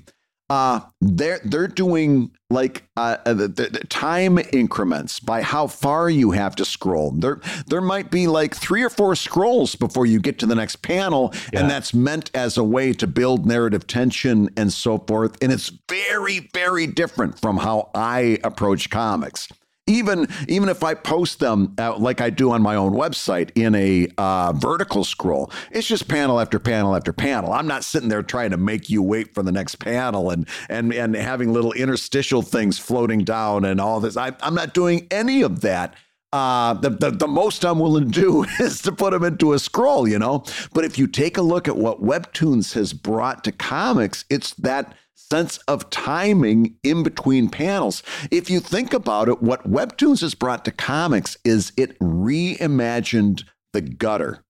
[0.49, 6.31] uh, they're they're doing like uh, uh, the, the, time increments by how far you
[6.31, 7.11] have to scroll.
[7.11, 10.77] There there might be like three or four scrolls before you get to the next
[10.77, 11.59] panel, yeah.
[11.59, 15.35] and that's meant as a way to build narrative tension and so forth.
[15.41, 19.49] And it's very very different from how I approach comics
[19.87, 23.73] even even if I post them uh, like I do on my own website in
[23.75, 27.53] a uh, vertical scroll, it's just panel after panel after panel.
[27.53, 30.93] I'm not sitting there trying to make you wait for the next panel and and
[30.93, 34.17] and having little interstitial things floating down and all this.
[34.17, 35.95] I, I'm not doing any of that.
[36.33, 39.59] Uh, the, the, the most I'm willing to do is to put them into a
[39.59, 40.43] scroll, you know.
[40.73, 44.93] But if you take a look at what Webtoons has brought to comics, it's that
[45.17, 48.03] sense of timing in between panels.
[48.31, 53.43] If you think about it, what Webtoons has brought to comics is it reimagined
[53.73, 54.43] the gutter.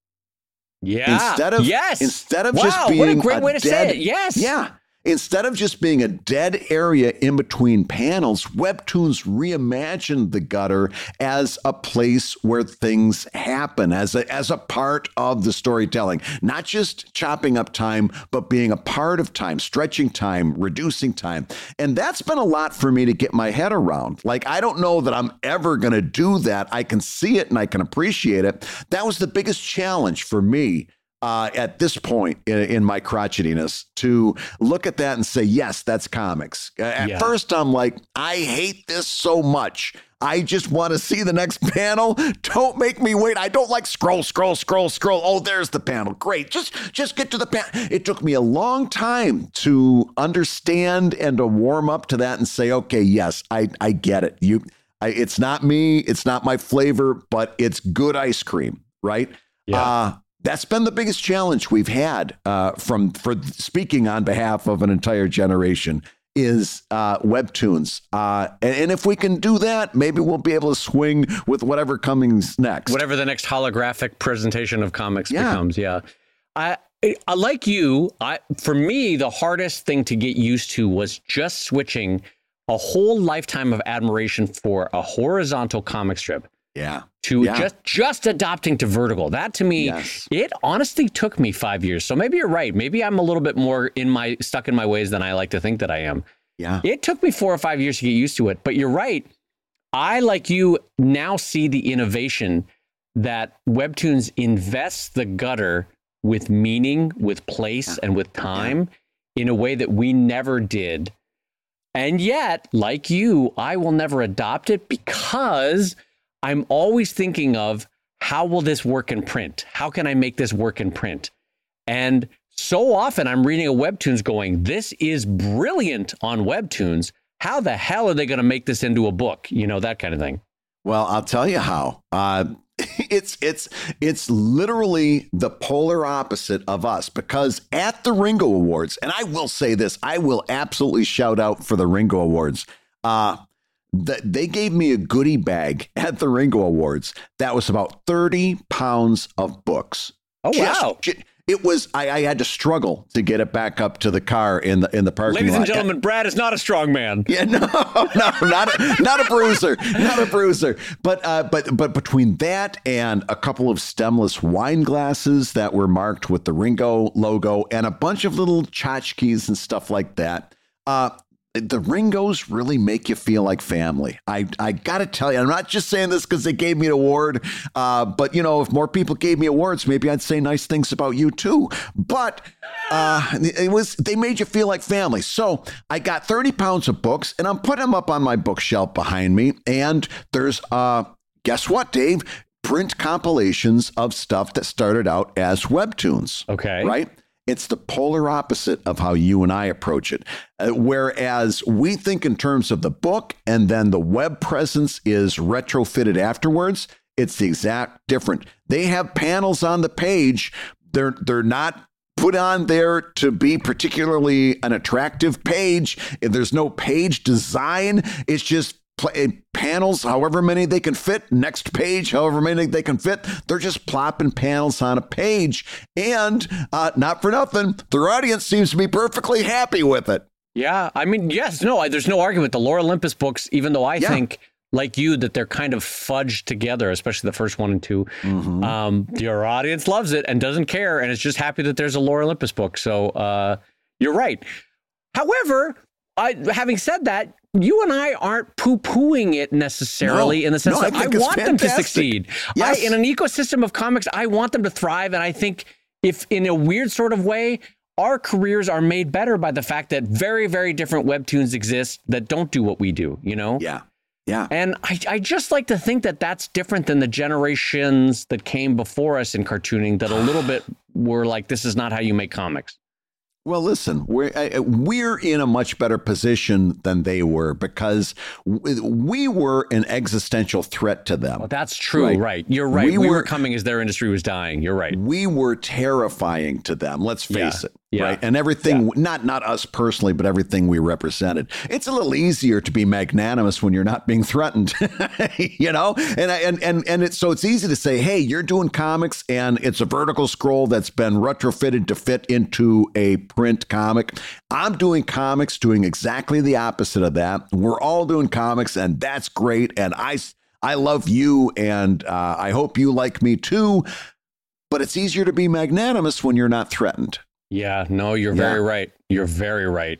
[0.81, 1.29] Yeah.
[1.29, 2.01] Instead of yes.
[2.01, 3.97] Instead of wow, just being what a great a way to dead, say it.
[3.97, 4.37] Yes.
[4.37, 4.71] Yeah.
[5.07, 10.91] Instead of just being a dead area in between panels, Webtoons reimagined the gutter
[11.21, 16.21] as a place where things happen, as a, as a part of the storytelling.
[16.41, 21.47] Not just chopping up time, but being a part of time, stretching time, reducing time.
[21.79, 24.19] And that's been a lot for me to get my head around.
[24.25, 26.67] Like, I don't know that I'm ever going to do that.
[26.73, 28.67] I can see it and I can appreciate it.
[28.89, 30.89] That was the biggest challenge for me
[31.21, 35.81] uh, at this point in, in, my crotchetiness to look at that and say, yes,
[35.81, 36.71] that's comics.
[36.77, 37.17] At yeah.
[37.17, 39.93] first, I'm like, I hate this so much.
[40.21, 42.15] I just want to see the next panel.
[42.43, 43.37] Don't make me wait.
[43.37, 45.21] I don't like scroll, scroll, scroll, scroll.
[45.23, 46.13] Oh, there's the panel.
[46.13, 46.49] Great.
[46.49, 47.69] Just just get to the panel.
[47.91, 52.47] It took me a long time to understand and to warm up to that and
[52.47, 54.37] say, okay, yes, I I get it.
[54.39, 54.63] You
[55.01, 59.29] I, it's not me, it's not my flavor, but it's good ice cream, right?
[59.67, 59.81] Yeah.
[59.81, 60.13] Uh,
[60.47, 64.89] that's been the biggest challenge we've had uh, from for speaking on behalf of an
[64.89, 66.01] entire generation
[66.37, 68.01] is uh, webtoons.
[68.13, 71.63] Uh, and, and, if we can do that maybe we'll be able to swing with
[71.63, 72.93] whatever comes next.
[72.93, 75.51] Whatever the next holographic presentation of comics yeah.
[75.51, 75.99] becomes yeah.
[76.55, 76.77] I
[77.27, 81.63] I, like you, I, for me, the hardest thing to get used to was just
[81.63, 82.21] switching
[82.67, 87.03] a whole lifetime of admiration for a horizontal comic strip yeah.
[87.23, 87.57] To yeah.
[87.59, 89.29] just just adopting to vertical.
[89.29, 90.27] That to me, yes.
[90.31, 92.05] it honestly took me five years.
[92.05, 92.73] So maybe you're right.
[92.73, 95.49] Maybe I'm a little bit more in my stuck in my ways than I like
[95.49, 96.23] to think that I am.
[96.57, 96.81] Yeah.
[96.83, 98.59] It took me four or five years to get used to it.
[98.63, 99.25] But you're right.
[99.93, 102.65] I, like you, now see the innovation
[103.15, 105.87] that Webtoons invests the gutter
[106.23, 108.89] with meaning, with place, and with time
[109.35, 111.11] in a way that we never did.
[111.93, 115.95] And yet, like you, I will never adopt it because
[116.43, 117.87] I'm always thinking of
[118.21, 119.65] how will this work in print?
[119.71, 121.31] How can I make this work in print?
[121.85, 127.11] And so often I'm reading a Webtoons going, this is brilliant on Webtoons.
[127.39, 129.47] How the hell are they going to make this into a book?
[129.51, 130.41] You know, that kind of thing.
[130.83, 132.01] Well, I'll tell you how.
[132.11, 132.45] Uh,
[132.77, 133.67] it's it's
[133.99, 139.47] it's literally the polar opposite of us because at the Ringo Awards, and I will
[139.47, 142.65] say this, I will absolutely shout out for the Ringo Awards.
[143.03, 143.37] Uh,
[143.93, 148.59] that they gave me a goodie bag at the Ringo Awards that was about 30
[148.69, 150.11] pounds of books.
[150.43, 150.97] Oh wow.
[151.01, 151.17] Just,
[151.47, 154.59] it was I, I, had to struggle to get it back up to the car
[154.59, 155.57] in the in the parking Ladies lot.
[155.59, 157.23] and gentlemen, Brad is not a strong man.
[157.27, 160.77] Yeah, no, no, not a, not a bruiser, not a bruiser.
[161.03, 165.87] But uh, but but between that and a couple of stemless wine glasses that were
[165.87, 170.53] marked with the Ringo logo and a bunch of little tchotchkes and stuff like that,
[170.85, 171.11] uh,
[171.53, 174.19] the Ringos really make you feel like family.
[174.27, 176.87] I, I got to tell you, I'm not just saying this because they gave me
[176.87, 177.43] an award,
[177.75, 180.91] uh, but you know, if more people gave me awards, maybe I'd say nice things
[180.91, 181.69] about you too.
[181.95, 182.41] But
[182.91, 185.21] uh, it was they made you feel like family.
[185.21, 188.93] So I got 30 pounds of books, and I'm putting them up on my bookshelf
[188.93, 189.53] behind me.
[189.65, 191.05] And there's uh,
[191.43, 192.21] guess what, Dave?
[192.63, 196.47] Print compilations of stuff that started out as webtoons.
[196.49, 197.09] Okay, right
[197.47, 200.23] it's the polar opposite of how you and I approach it.
[200.59, 205.37] Uh, whereas we think in terms of the book and then the web presence is
[205.37, 208.45] retrofitted afterwards, it's the exact different.
[208.67, 210.51] They have panels on the page.
[210.91, 211.87] They're they're not
[212.17, 215.97] put on there to be particularly an attractive page.
[216.19, 222.11] There's no page design, it's just play, panels, however many they can fit, next page,
[222.11, 223.25] however many they can fit.
[223.47, 225.65] They're just plopping panels on a page.
[225.95, 230.25] And uh, not for nothing, their audience seems to be perfectly happy with it.
[230.55, 230.89] Yeah.
[230.95, 232.51] I mean, yes, no, I, there's no argument.
[232.51, 234.09] The Lore Olympus books, even though I yeah.
[234.09, 234.39] think
[234.71, 238.63] like you that they're kind of fudged together, especially the first one and 2 mm-hmm.
[238.63, 241.99] um, your audience loves it and doesn't care, and is just happy that there's a
[241.99, 242.77] Lore Olympus book.
[242.77, 243.57] So uh,
[243.99, 244.43] you're right.
[245.15, 245.75] However,
[246.17, 250.59] I, having said that, you and I aren't poo pooing it necessarily no, in the
[250.59, 252.27] sense no, that I, I, want them to succeed.
[252.55, 252.79] Yes.
[252.79, 255.13] I, in an ecosystem of comics, I want them to thrive.
[255.13, 255.65] And I think
[256.03, 257.59] if in a weird sort of way,
[257.97, 262.27] our careers are made better by the fact that very, very different webtoons exist that
[262.27, 263.57] don't do what we do, you know?
[263.59, 263.81] Yeah.
[264.27, 264.47] Yeah.
[264.51, 268.75] And I, I just like to think that that's different than the generations that came
[268.75, 272.13] before us in cartooning that a little bit were like, this is not how you
[272.13, 272.77] make comics.
[273.47, 274.29] Well, listen, we're
[274.59, 278.13] we're in a much better position than they were because
[278.45, 281.39] we were an existential threat to them.
[281.39, 282.19] Well, that's true, right?
[282.19, 282.45] right.
[282.49, 282.87] You're right.
[282.87, 284.61] We, we were, were, coming as their industry was dying.
[284.61, 284.97] You're right.
[284.97, 286.99] We were terrifying to them.
[286.99, 287.69] Let's face yeah.
[287.69, 287.71] it.
[287.91, 288.03] Yeah.
[288.03, 288.19] Right.
[288.21, 288.91] And everything, yeah.
[288.97, 291.49] not not us personally, but everything we represented.
[291.69, 294.73] It's a little easier to be magnanimous when you're not being threatened,
[295.37, 295.95] you know.
[296.17, 299.57] And and and and it's so it's easy to say, hey, you're doing comics, and
[299.63, 304.11] it's a vertical scroll that's been retrofitted to fit into a print comic.
[304.51, 307.47] I'm doing comics, doing exactly the opposite of that.
[307.53, 309.71] We're all doing comics, and that's great.
[309.79, 310.17] And I
[310.61, 313.85] I love you, and uh, I hope you like me too.
[314.69, 317.19] But it's easier to be magnanimous when you're not threatened.
[317.49, 318.49] Yeah, no, you're yeah.
[318.49, 318.91] very right.
[319.09, 319.99] You're very right.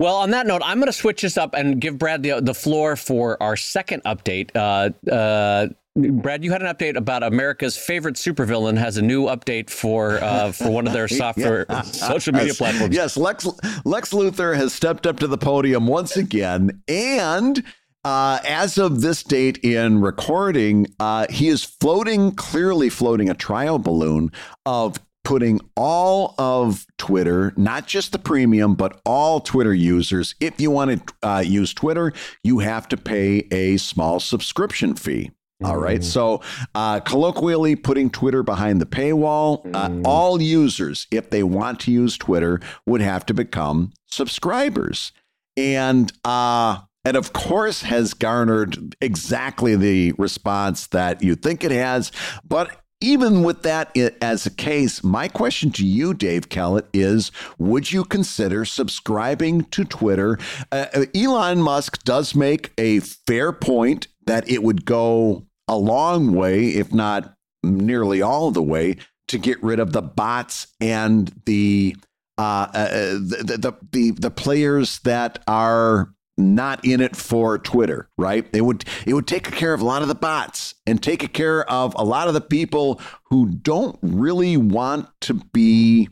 [0.00, 2.54] Well, on that note, I'm going to switch this up and give Brad the the
[2.54, 4.50] floor for our second update.
[4.54, 9.70] Uh, uh, Brad, you had an update about America's favorite supervillain has a new update
[9.70, 11.82] for uh, for one of their software yeah.
[11.82, 12.58] social media yes.
[12.58, 12.96] platforms.
[12.96, 13.46] Yes, Lex
[13.84, 17.62] Lex Luthor has stepped up to the podium once again, and
[18.04, 23.78] uh, as of this date in recording, uh, he is floating, clearly floating a trial
[23.78, 24.32] balloon
[24.66, 30.34] of putting all of Twitter, not just the premium, but all Twitter users.
[30.38, 32.12] If you want to uh, use Twitter,
[32.42, 35.32] you have to pay a small subscription fee.
[35.62, 36.00] All right.
[36.00, 36.04] Mm.
[36.04, 36.42] So,
[36.74, 40.02] uh, colloquially, putting Twitter behind the paywall, uh, mm.
[40.04, 45.12] all users, if they want to use Twitter, would have to become subscribers.
[45.56, 52.12] And, uh, and of course, has garnered exactly the response that you think it has.
[52.46, 57.92] But even with that as a case, my question to you, Dave Kellett, is would
[57.92, 60.38] you consider subscribing to Twitter?
[60.72, 66.32] Uh, uh, Elon Musk does make a fair point that it would go a long
[66.32, 68.96] way, if not nearly all the way,
[69.28, 71.94] to get rid of the bots and the
[72.38, 78.46] uh, uh, the, the, the the players that are not in it for Twitter, right?
[78.52, 81.68] It would it would take care of a lot of the bots and take care
[81.70, 86.08] of a lot of the people who don't really want to be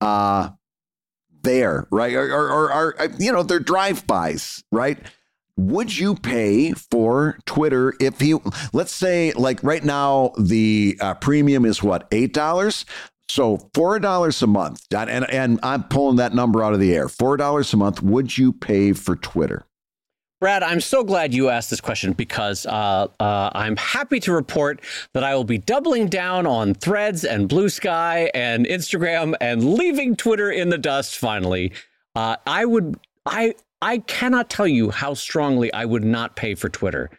[0.00, 0.50] uh
[1.42, 2.14] there, right?
[2.14, 4.98] Or or, or, you know, they're drive-bys, right?
[5.56, 8.42] Would you pay for Twitter if you
[8.72, 12.86] let's say like right now the uh, premium is what eight dollars?
[13.30, 17.08] So four dollars a month, and and I'm pulling that number out of the air.
[17.08, 18.02] Four dollars a month.
[18.02, 19.64] Would you pay for Twitter?
[20.40, 24.80] Brad, I'm so glad you asked this question because uh, uh, I'm happy to report
[25.12, 30.16] that I will be doubling down on Threads and Blue Sky and Instagram and leaving
[30.16, 31.18] Twitter in the dust.
[31.18, 31.72] Finally,
[32.16, 36.68] uh, I would I I cannot tell you how strongly I would not pay for
[36.68, 37.10] Twitter.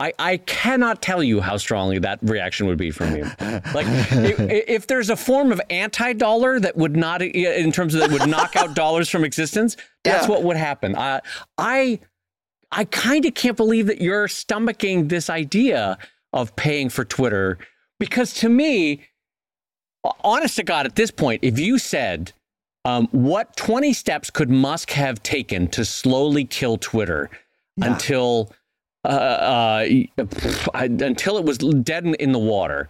[0.00, 3.24] I, I cannot tell you how strongly that reaction would be from you.
[3.74, 8.10] Like, if, if, there's a form of anti-dollar that would not, in terms of that
[8.10, 10.30] would knock out dollars from existence, that's yeah.
[10.30, 10.96] what would happen.
[10.96, 11.20] I,
[11.58, 12.00] I,
[12.72, 15.98] I kind of can't believe that you're stomaching this idea
[16.32, 17.58] of paying for Twitter,
[17.98, 19.02] because to me,
[20.24, 22.32] honest to God, at this point, if you said,
[22.86, 27.28] um, what 20 steps could Musk have taken to slowly kill Twitter
[27.76, 27.92] yeah.
[27.92, 28.50] until
[29.04, 29.86] uh, uh,
[30.74, 32.88] until it was dead in, the water.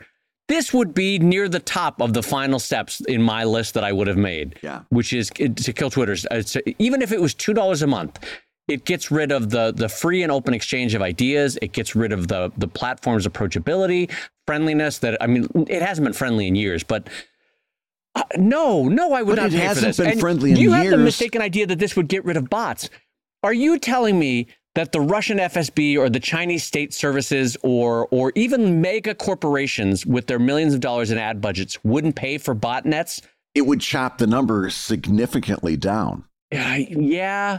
[0.49, 3.93] This would be near the top of the final steps in my list that I
[3.93, 4.59] would have made.
[4.63, 4.81] Yeah.
[4.89, 6.17] Which is to kill Twitter.
[6.79, 8.19] even if it was two dollars a month,
[8.67, 11.57] it gets rid of the the free and open exchange of ideas.
[11.63, 14.11] It gets rid of the the platform's approachability,
[14.47, 14.99] friendliness.
[14.99, 17.09] That I mean, it hasn't been friendly in years, but.
[18.17, 19.97] Uh, no, no, I would but not it pay hasn't for this.
[19.99, 20.83] been and friendly in you years.
[20.83, 22.91] have the mistaken idea that this would get rid of bots.
[23.45, 24.49] Are you telling me
[24.81, 30.27] that the Russian FSB or the Chinese state services or or even mega corporations with
[30.27, 33.21] their millions of dollars in ad budgets wouldn't pay for botnets?
[33.55, 36.25] It would chop the number significantly down.
[36.51, 37.59] Uh, yeah.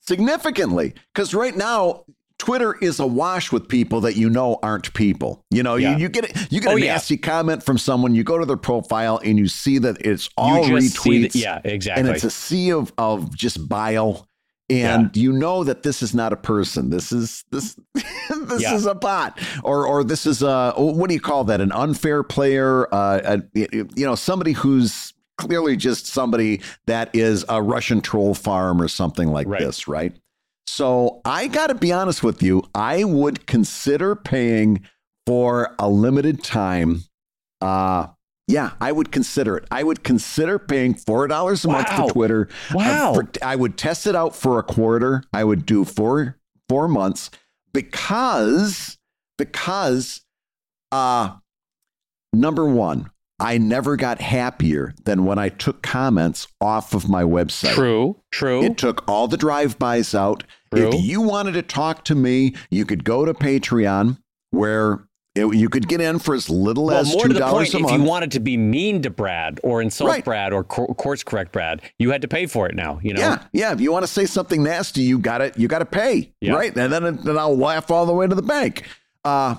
[0.00, 0.94] Significantly.
[1.14, 2.04] Because right now,
[2.38, 5.44] Twitter is awash with people that you know aren't people.
[5.50, 5.92] You know, yeah.
[5.92, 7.20] you, you get you get oh, a nasty yeah.
[7.20, 11.32] comment from someone, you go to their profile and you see that it's all retweets.
[11.32, 12.00] The, yeah, exactly.
[12.00, 14.26] And it's a sea of of just bile
[14.70, 15.22] and yeah.
[15.22, 16.90] you know that this is not a person.
[16.90, 18.74] This is this this yeah.
[18.74, 21.60] is a bot, or or this is a what do you call that?
[21.60, 27.62] An unfair player, uh, a, you know, somebody who's clearly just somebody that is a
[27.62, 29.60] Russian troll farm or something like Right.
[29.60, 30.14] this, right?
[30.66, 32.62] So I got to be honest with you.
[32.74, 34.86] I would consider paying
[35.26, 37.04] for a limited time.
[37.60, 38.08] Uh,
[38.50, 39.64] yeah, I would consider it.
[39.70, 42.48] I would consider paying four dollars a month for Twitter.
[42.74, 43.12] Wow.
[43.12, 45.22] Uh, for- I would test it out for a quarter.
[45.32, 46.36] I would do four
[46.68, 47.30] four months
[47.72, 48.98] because
[49.38, 50.22] because
[50.92, 51.36] uh
[52.32, 57.74] number one, I never got happier than when I took comments off of my website.
[57.74, 58.20] True.
[58.30, 58.62] True.
[58.62, 60.44] It took all the drive-bys out.
[60.74, 60.88] True.
[60.88, 64.18] If you wanted to talk to me, you could go to Patreon
[64.50, 67.90] where it- you could get in for as little well, as two dollars a if
[67.92, 70.24] you wanted to be mean to Brad or insult Right.
[70.24, 72.98] Brad or co- course correct Brad, you had to pay for it now.
[73.02, 73.20] You know.
[73.20, 73.72] Yeah, yeah.
[73.72, 75.56] If you want to say something nasty, you got it.
[75.58, 76.54] You got to pay, Yeah.
[76.54, 76.76] right?
[76.76, 78.84] And then, then I'll laugh all the way to the bank.
[79.24, 79.56] Uh,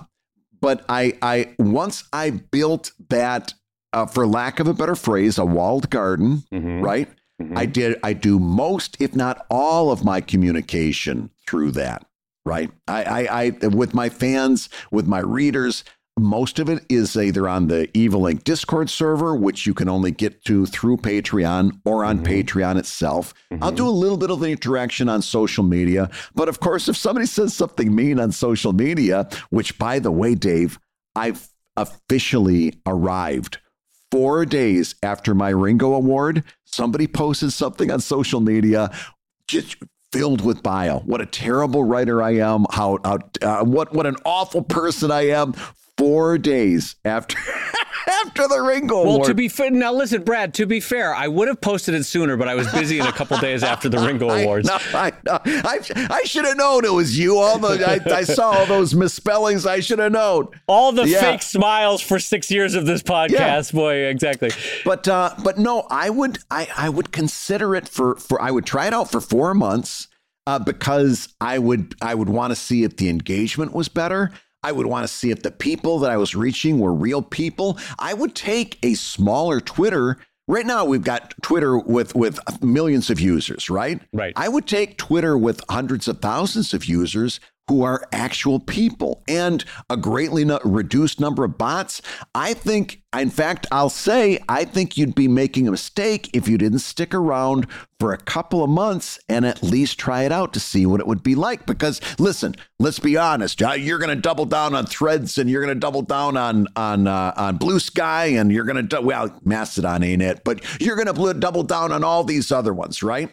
[0.60, 3.54] but I, I once I built that,
[3.94, 6.82] uh, for lack of a better phrase, a walled garden, Mhm.
[6.84, 7.10] right?
[7.42, 7.58] Mhm.
[7.58, 7.98] I did.
[8.04, 12.06] I do most, if not all, of my communication through that.
[12.52, 12.70] Right.
[12.88, 15.86] I, I, I, with my fans, with my readers,
[16.20, 20.12] most of it is either on the Evil Inc Discord server, which you can only
[20.12, 22.32] get to through Patreon or on mm-hmm.
[22.32, 23.34] Patreon itself.
[23.62, 23.90] I'll do mm-hmm.
[23.90, 26.10] a little bit of the interaction on social media.
[26.36, 30.36] But of course, if somebody says something mean on social media, which by the way,
[30.36, 30.78] Dave,
[31.16, 31.48] I've
[31.78, 33.60] officially arrived
[34.12, 38.92] four days after my Ringo Award, somebody posted something on social media
[39.48, 39.78] just
[40.12, 41.02] filled with bile.
[41.06, 42.66] What a terrible writer I am.
[42.72, 45.54] How, how uh, what what an awful person I am.
[46.02, 47.38] Four days after
[48.26, 49.28] after the Ringo Well, Award.
[49.28, 50.56] to be fair, now listen, Brad.
[50.56, 53.12] To be fair, I would have posted it sooner, but I was busy in a
[53.12, 54.68] couple days after the Ringo Awards.
[54.68, 55.40] I, know, I, know.
[55.46, 55.80] I,
[56.10, 57.38] I should have known it was you.
[57.38, 59.68] All the I, I saw all those misspellings.
[59.68, 60.48] I should have known.
[60.66, 61.22] All the Yeah.
[61.22, 64.50] fake smiles for six years of this podcast, boy, exactly.
[64.84, 68.66] But uh, but no, I would I, I would consider it for for I would
[68.66, 70.08] try it out for four months
[70.48, 74.32] uh, because I would I would want to see if the engagement was better.
[74.64, 77.80] I would want to see if the people that I was reaching were real people.
[77.98, 80.18] I would take a smaller Twitter.
[80.48, 84.00] Right now, we've got Twitter with with millions of users, right?
[84.14, 84.34] Right.
[84.36, 89.64] I would take Twitter with hundreds of thousands of users who are actual people and
[89.90, 92.02] a greatly reduced number of bots.
[92.36, 96.58] I think, in fact, I'll say, I think you'd be making a mistake if you
[96.58, 97.68] didn't stick around
[98.00, 101.08] for a couple of months and at least try it out to see what it
[101.08, 101.66] would be like.
[101.66, 105.74] Because listen, let's be honest, you're going to double down on Threads and you're going
[105.74, 110.04] to double down on on uh, on Blue Sky and you're going to well, Mastodon
[110.04, 113.30] ain't it, but you're going to double down on all these other ones, right?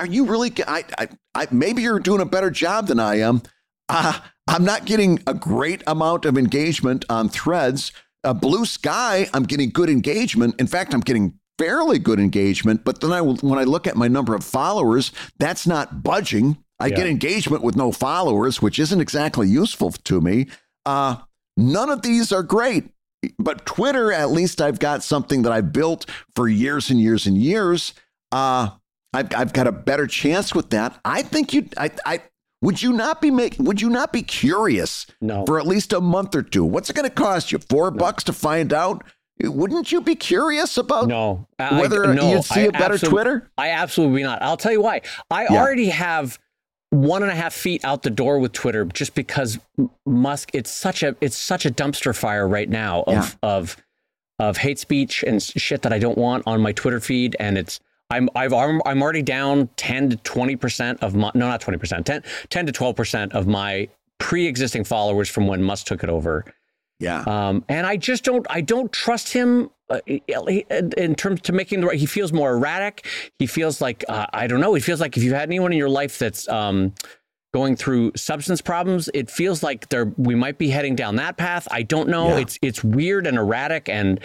[0.00, 3.42] Are you really I, I, I maybe you're doing a better job than i am.
[3.88, 7.92] Uh, i'm not getting a great amount of engagement on threads.
[8.24, 10.54] Uh, blue sky i'm getting good engagement.
[10.58, 14.08] In fact i'm getting fairly good engagement but then I, when i look at my
[14.08, 16.56] number of followers that's not budging.
[16.80, 16.96] I Yeah.
[16.96, 20.46] get engagement with no followers which isn't exactly useful to me.
[20.86, 21.16] Uh,
[21.58, 22.88] none of these are great
[23.38, 27.36] but twitter at least i've got something that I've built for years and years and
[27.36, 27.92] years.
[28.32, 28.70] Uh,
[29.12, 30.98] I've, I've got a better chance with that.
[31.04, 32.22] I think you, I, I,
[32.62, 35.44] would you not be make, would you not be curious No.
[35.46, 36.64] for at least a month or two?
[36.64, 37.58] What's it going to cost you?
[37.58, 39.02] Four bucks to find out?
[39.42, 43.50] Wouldn't you be curious about No, I- whether no, you'd see I a better Twitter?
[43.56, 44.42] I absolutely not.
[44.42, 45.00] I'll tell you why.
[45.30, 45.60] I Yeah.
[45.62, 46.38] already have
[46.90, 49.58] one and a half feet out the door with Twitter just because
[50.04, 50.50] Musk.
[50.52, 53.28] It's such a it's such a dumpster fire right now of Yeah.
[53.48, 53.76] of
[54.38, 57.80] of hate speech and shit that I don't want on my Twitter feed, and it's.
[58.10, 61.78] I'm I've I'm, I'm already down 10 to 20 percent of my no not 20
[61.78, 63.88] percent 10, 10 to 12 percent of my
[64.18, 66.44] pre-existing followers from when Musk took it over.
[67.00, 67.22] Yeah.
[67.22, 71.86] Um, and I just don't, I don't trust him uh, in terms to making the
[71.88, 71.98] right.
[71.98, 73.06] He feels more erratic.
[73.38, 74.74] He feels like uh, I don't know.
[74.74, 76.94] He feels like if you had anyone in your life that's um,
[77.52, 81.66] going through substance problems, it feels like there we might be heading down that path.
[81.70, 82.28] I don't know.
[82.28, 82.38] Yeah.
[82.42, 84.20] It's it's weird and erratic and.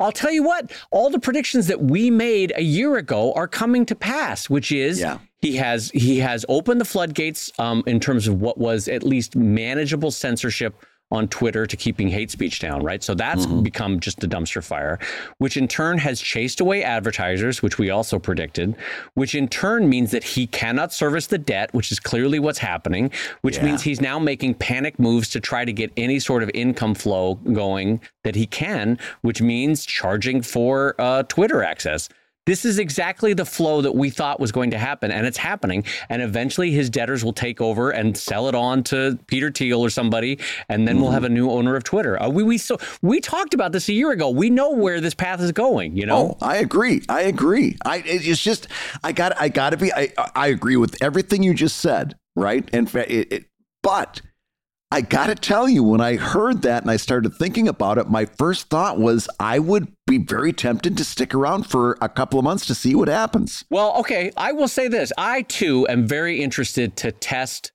[0.00, 3.84] I'll tell you what, all the predictions that we made a year ago are coming
[3.86, 5.18] to pass, which is Yeah.
[5.42, 9.34] he has he has opened the floodgates um, in terms of what was at least
[9.36, 10.74] manageable censorship
[11.10, 13.02] on Twitter to keeping hate speech down, right?
[13.02, 14.98] So that's become just a dumpster fire,
[15.38, 18.76] which in turn has chased away advertisers, which we also predicted,
[19.14, 23.10] which in turn means that he cannot service the debt, which is clearly what's happening,
[23.40, 23.64] which Yeah.
[23.64, 27.36] means he's now making panic moves to try to get any sort of income flow
[27.52, 32.08] going that he can, which means charging for uh, Twitter access.
[32.48, 35.84] This is exactly the flow that we thought was going to happen, and it's happening.
[36.08, 39.90] And eventually, his debtors will take over and sell it on to Peter Thiel or
[39.90, 40.38] somebody,
[40.70, 41.02] and then mm-hmm.
[41.02, 42.20] we'll have a new owner of Twitter.
[42.20, 44.30] Uh, we we so we talked about this a year ago.
[44.30, 45.94] We know where this path is going.
[45.94, 46.38] You know.
[46.40, 47.02] Oh, I agree.
[47.10, 47.76] I agree.
[47.84, 48.68] I it's just
[49.04, 49.92] I got I got to be.
[49.92, 52.16] I I agree with everything you just said.
[52.34, 52.66] Right.
[52.72, 53.44] And it, it,
[53.82, 54.22] but
[54.90, 58.08] I got to tell you, when I heard that and I started thinking about it,
[58.08, 62.38] my first thought was I would be very tempted to stick around for a couple
[62.38, 63.64] of months to see what happens.
[63.68, 64.32] Well, okay.
[64.34, 67.72] I will say this I too am very interested to test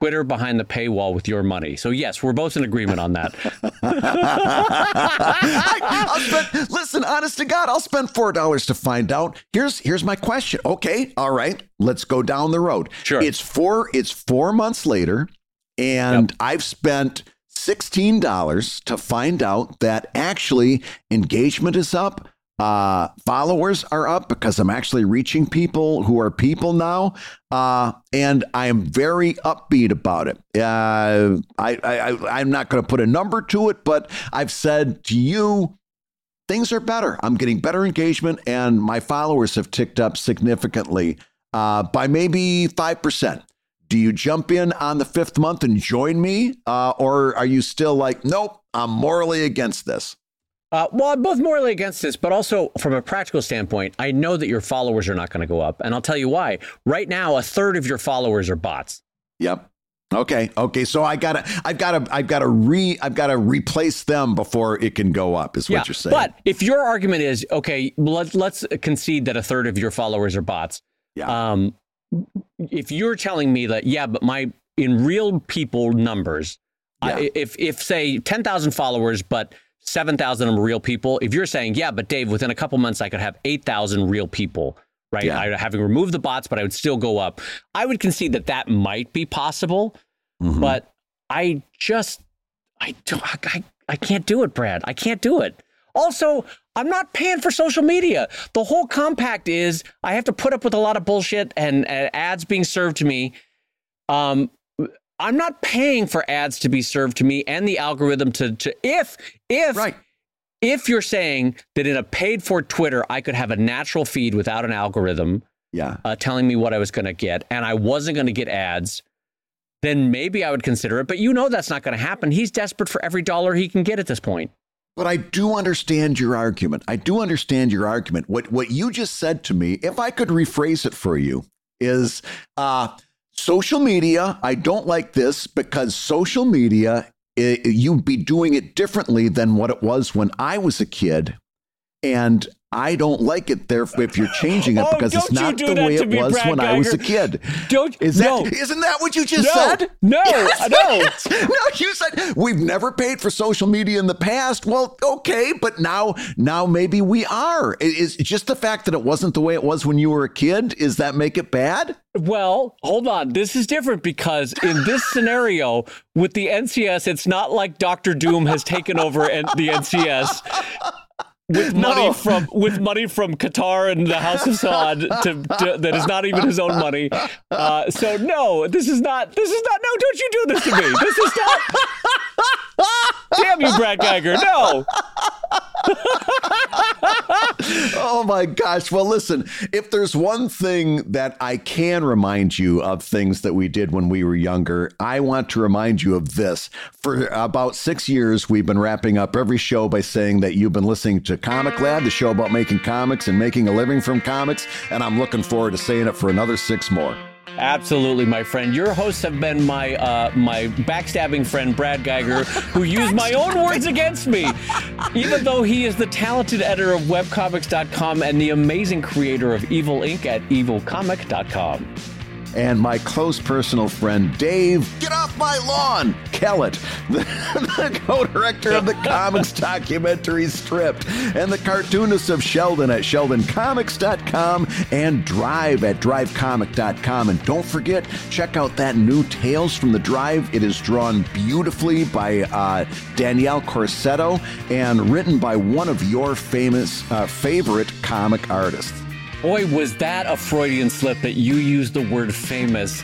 [0.00, 1.76] Twitter behind the paywall with your money.
[1.76, 3.34] So, yes, we're both in agreement on that.
[3.82, 9.42] I, spend, listen, honest to God, I'll spend $4 to find out.
[9.52, 10.60] Here's here's my question.
[10.64, 12.90] Okay, all right, let's go down the road.
[13.04, 13.22] Sure.
[13.22, 15.28] It's four, it's four months later.
[15.78, 16.36] And yep.
[16.40, 17.22] I've spent
[17.54, 22.28] $16 to find out that actually engagement is up.
[22.58, 27.14] Uh, followers are up because I'm actually reaching people who are people now.
[27.50, 30.38] Uh, and I am very upbeat about it.
[30.54, 35.04] Uh, I, I, I'm not going to put a number to it, but I've said
[35.04, 35.76] to you,
[36.48, 37.18] things are better.
[37.22, 41.18] I'm getting better engagement, and my followers have ticked up significantly
[41.52, 43.42] uh, by maybe 5%.
[43.88, 46.54] Do you jump in on the fifth month and join me?
[46.66, 50.16] Uh, or are you still like, nope, I'm morally against this?
[50.72, 54.36] Uh, well, I'm both morally against this, but also from a practical standpoint, I know
[54.36, 55.80] that your followers are not going to go up.
[55.84, 56.58] And I'll tell you why.
[56.84, 59.02] Right now, a third of your followers are bots.
[59.38, 59.70] Yep.
[60.14, 60.50] Okay.
[60.56, 60.84] Okay.
[60.84, 65.12] So I gotta, I've gotta, I've gotta re, I've gotta replace them before it can
[65.12, 65.56] go up.
[65.56, 66.12] Is what yeah, you're saying.
[66.12, 70.36] But if your argument is okay, let, let's concede that a third of your followers
[70.36, 70.80] are bots.
[71.16, 71.52] Yeah.
[71.52, 71.74] Um,
[72.58, 76.58] if you're telling me that, yeah, but my in real people numbers,
[77.02, 77.16] yeah.
[77.16, 81.18] I, if if say ten thousand followers, but seven thousand are real people.
[81.22, 84.08] If you're saying, yeah, but Dave, within a couple months, I could have eight thousand
[84.08, 84.76] real people,
[85.12, 85.24] right?
[85.24, 85.38] Yeah.
[85.38, 87.40] I having removed the bots, but I would still go up.
[87.74, 89.96] I would concede that that might be possible,
[90.42, 90.60] mm-hmm.
[90.60, 90.92] but
[91.30, 92.20] I just,
[92.80, 94.82] I don't, I, I can't do it, Brad.
[94.84, 95.62] I can't do it.
[95.94, 96.44] Also,
[96.76, 98.28] I'm not paying for social media.
[98.52, 101.88] The whole compact is I have to put up with a lot of bullshit and,
[101.88, 103.32] and ads being served to me.
[104.08, 104.50] Um,
[105.18, 108.74] I'm not paying for ads to be served to me and the algorithm to, to
[108.82, 109.16] if
[109.48, 109.96] if right.
[110.60, 114.34] if you're saying that in a paid for Twitter I could have a natural feed
[114.34, 117.72] without an algorithm, yeah, uh, telling me what I was going to get, and I
[117.72, 119.02] wasn't going to get ads,
[119.80, 121.06] then maybe I would consider it.
[121.06, 122.30] But you know that's not going to happen.
[122.30, 124.50] He's desperate for every dollar he can get at this point.
[124.96, 126.82] But I do understand your argument.
[126.88, 128.30] I do understand your argument.
[128.30, 131.44] What what you just said to me, if I could rephrase it for you,
[131.80, 132.22] is
[132.56, 132.96] uh,
[133.32, 134.38] social media.
[134.42, 139.70] I don't like this because social media, it, you'd be doing it differently than what
[139.70, 141.36] it was when I was a kid.
[142.02, 145.74] And I don't like it there if you're changing it oh, because it's not the
[145.74, 146.74] way it was Brad when Guigar.
[146.74, 147.40] I was a kid.
[147.68, 148.44] Don't is that no.
[148.44, 149.90] isn't that what you just no, said?
[150.02, 151.28] No, yes, no, yes.
[151.30, 151.56] no.
[151.76, 154.66] You said we've never paid for social media in the past.
[154.66, 157.76] Well, okay, but now now maybe we are.
[157.80, 160.28] Is just the fact that it wasn't the way it was when you were a
[160.32, 160.74] kid?
[160.74, 161.96] Is that make it bad?
[162.18, 163.28] Well, hold on.
[163.32, 165.84] This is different because in this scenario
[166.16, 170.42] with the NCS, it's not like Doctor Doom has taken over the NCS
[171.48, 175.94] with money from with money from Qatar and the House of Saud to, to, that
[175.94, 177.10] is not even his own money.
[177.50, 179.32] Uh, so no, this is not.
[179.34, 179.80] This is not.
[179.82, 180.96] No, don't you do this to me.
[181.00, 181.60] This is not.
[183.36, 184.34] Damn you, Brad Guigar.
[184.42, 184.84] No.
[187.96, 188.90] oh my gosh.
[188.90, 193.68] Well, listen, if there's one thing that I can remind you of things that we
[193.68, 196.70] did when we were younger, I want to remind you of this.
[196.92, 200.84] For about six years, we've been wrapping up every show by saying that you've been
[200.84, 204.66] listening to ComicLab, the show about making comics and making a living from comics.
[204.90, 207.16] And I'm looking forward to saying it for another six more.
[207.58, 208.74] Absolutely, my friend.
[208.74, 213.54] Your hosts have been my uh, my backstabbing friend Brad Guigar, who used my own
[213.64, 214.46] words against me,
[215.14, 220.00] even though he is the talented editor of webcomics.com and the amazing creator of Evil
[220.00, 220.26] Inc.
[220.26, 221.86] at evilcomic.com
[222.56, 226.74] and my close personal friend Dave, get off my lawn, Kellett,
[227.10, 227.18] the,
[227.76, 235.24] the co-director of the comics documentary Stripped, and the cartoonist of Sheldon at sheldoncomics.com and
[235.24, 237.28] Drive at drivecomic.com.
[237.28, 240.52] And don't forget, check out that new Tales from the Drive.
[240.54, 242.86] It is drawn beautifully by uh,
[243.16, 244.40] Danielle Corsetto
[244.70, 249.05] and written by one of your famous uh, favorite comic artists.
[249.42, 253.02] Boy, was that a Freudian slip that you used the word famous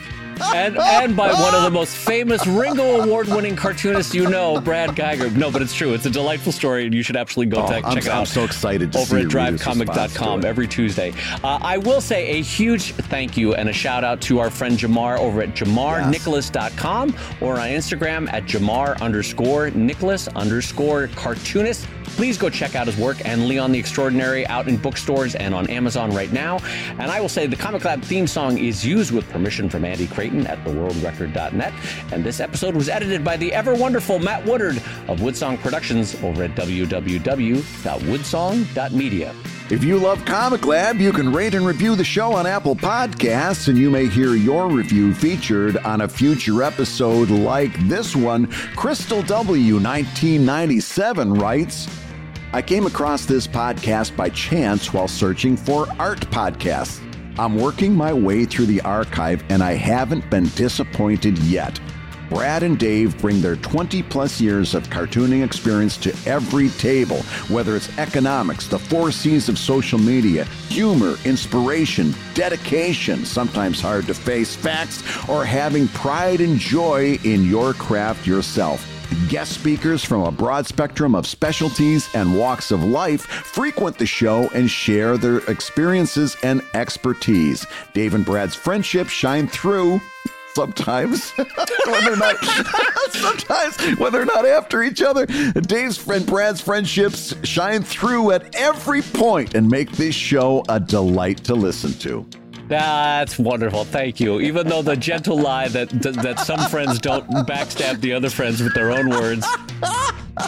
[0.55, 4.91] and and by one of the most famous Ringo Award winning cartoonists you know, Brad
[4.91, 5.35] Guigar.
[5.37, 5.95] No, but it's true.
[5.95, 8.21] It's a delightful story, and you should absolutely go oh, check I'm, it out.
[8.21, 11.13] I'm so excited over at drivecomic.com every Tuesday.
[11.43, 14.77] Uh, I will say a huge thank you and a shout out to our friend
[14.77, 21.87] Jamar over at jamarnicholas.com or on Instagram at jamar underscore nicholas underscore cartoonist.
[22.17, 25.67] Please go check out his work and Leon the Extraordinary out in bookstores and on
[25.69, 26.59] Amazon right now.
[26.99, 30.47] And I will say the ComicLab theme song is used with permission from Andy Creighton
[30.47, 31.73] at theworldrecord.net.
[32.13, 34.77] And this episode was edited by the ever wonderful Matt Woodard
[35.09, 39.35] of Woodsong Productions over at www.woodsong.media.
[39.71, 43.79] If you love ComicLab, you can rate and review the show on Apple Podcasts, and
[43.79, 48.49] you may hear your review featured on a future episode like this one.
[48.77, 49.77] Crystal W.
[49.77, 51.89] 1997 writes,
[52.55, 57.01] I came across this podcast by chance while searching for art podcasts.
[57.39, 61.81] I'm working my way through the archive and I haven't been disappointed yet.
[62.29, 67.75] Brad and Dave bring their 20 plus years of cartooning experience to every table, whether
[67.75, 74.55] it's economics, the four C's of social media, humor, inspiration, dedication, sometimes hard to face
[74.55, 78.87] facts, or having pride and joy in your craft yourself.
[79.29, 84.49] Guest speakers from a broad spectrum of specialties and walks of life frequent the show
[84.55, 87.67] and share their experiences and expertise.
[87.93, 90.01] Dave and Brad's friendship shine through
[90.55, 91.31] sometimes
[91.87, 92.37] when they're not
[93.11, 95.25] sometimes when they're not after each other
[95.63, 101.43] dave's friend brad's friendships shine through at every point and make this show a delight
[101.43, 102.27] to listen to
[102.73, 103.85] that's wonderful.
[103.85, 104.41] Thank you.
[104.41, 108.73] Even though the gentle lie that that some friends don't backstab the other friends with
[108.73, 109.47] their own words.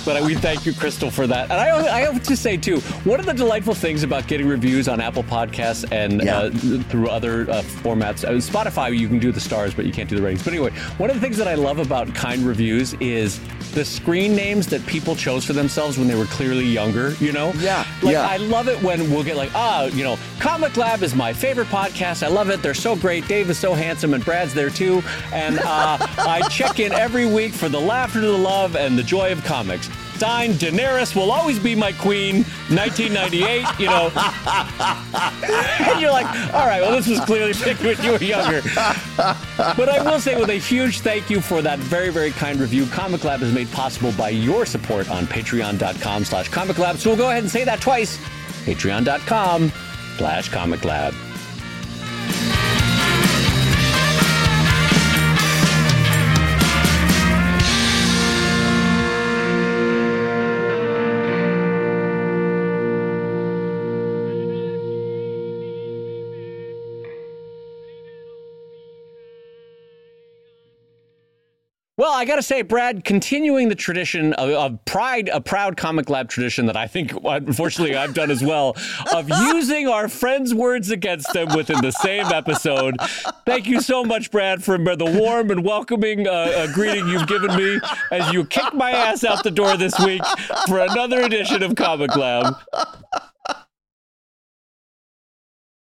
[0.06, 1.50] But we thank you, Crystal, for that.
[1.50, 4.88] And I, I have to say, too, one of the delightful things about getting reviews
[4.88, 6.38] on Apple Podcasts and yeah.
[6.38, 6.50] uh,
[6.84, 10.16] through other uh, formats, uh, Spotify, you can do the stars, but you can't do
[10.16, 10.42] the ratings.
[10.42, 13.38] But anyway, one of the things that I love about kind reviews is
[13.74, 17.52] the screen names that people chose for themselves when they were clearly younger, you know?
[17.58, 17.84] Yeah.
[18.04, 18.26] Like, yeah.
[18.26, 21.68] I love it when we'll get like, ah, oh, you know, ComicLab is my favorite
[21.68, 22.22] podcast.
[22.22, 22.62] I love it.
[22.62, 23.26] They're so great.
[23.26, 25.02] Dave is so handsome, and Brad's there too.
[25.32, 29.32] And uh, I check in every week for the laughter, the love, and the joy
[29.32, 29.88] of comics.
[30.24, 32.44] Signed, Daenerys will always be my queen.
[32.70, 34.10] 1998, you know.
[35.90, 38.62] and you're like, all right, well, this was clearly picked when you were younger.
[39.18, 42.84] But I will say, with a huge thank you for that very, very kind review,
[42.86, 46.96] ComicLab is made possible by your support on patreon.com slash comic lab.
[46.96, 48.16] So we'll go ahead and say that twice.
[48.64, 49.70] Patreon.com
[50.16, 51.14] slash comic lab.
[72.14, 76.66] I got to say, Brad, continuing the tradition of, of, pride, a proud ComicLab tradition
[76.66, 78.76] that I think, unfortunately, I've done as well,
[79.12, 82.96] of using our friends' words against them within the same episode.
[83.44, 87.54] Thank you so much, Brad, for the warm and welcoming uh, uh, greeting you've given
[87.56, 90.22] me as you kick my ass out the door this week
[90.66, 92.56] for another edition of ComicLab.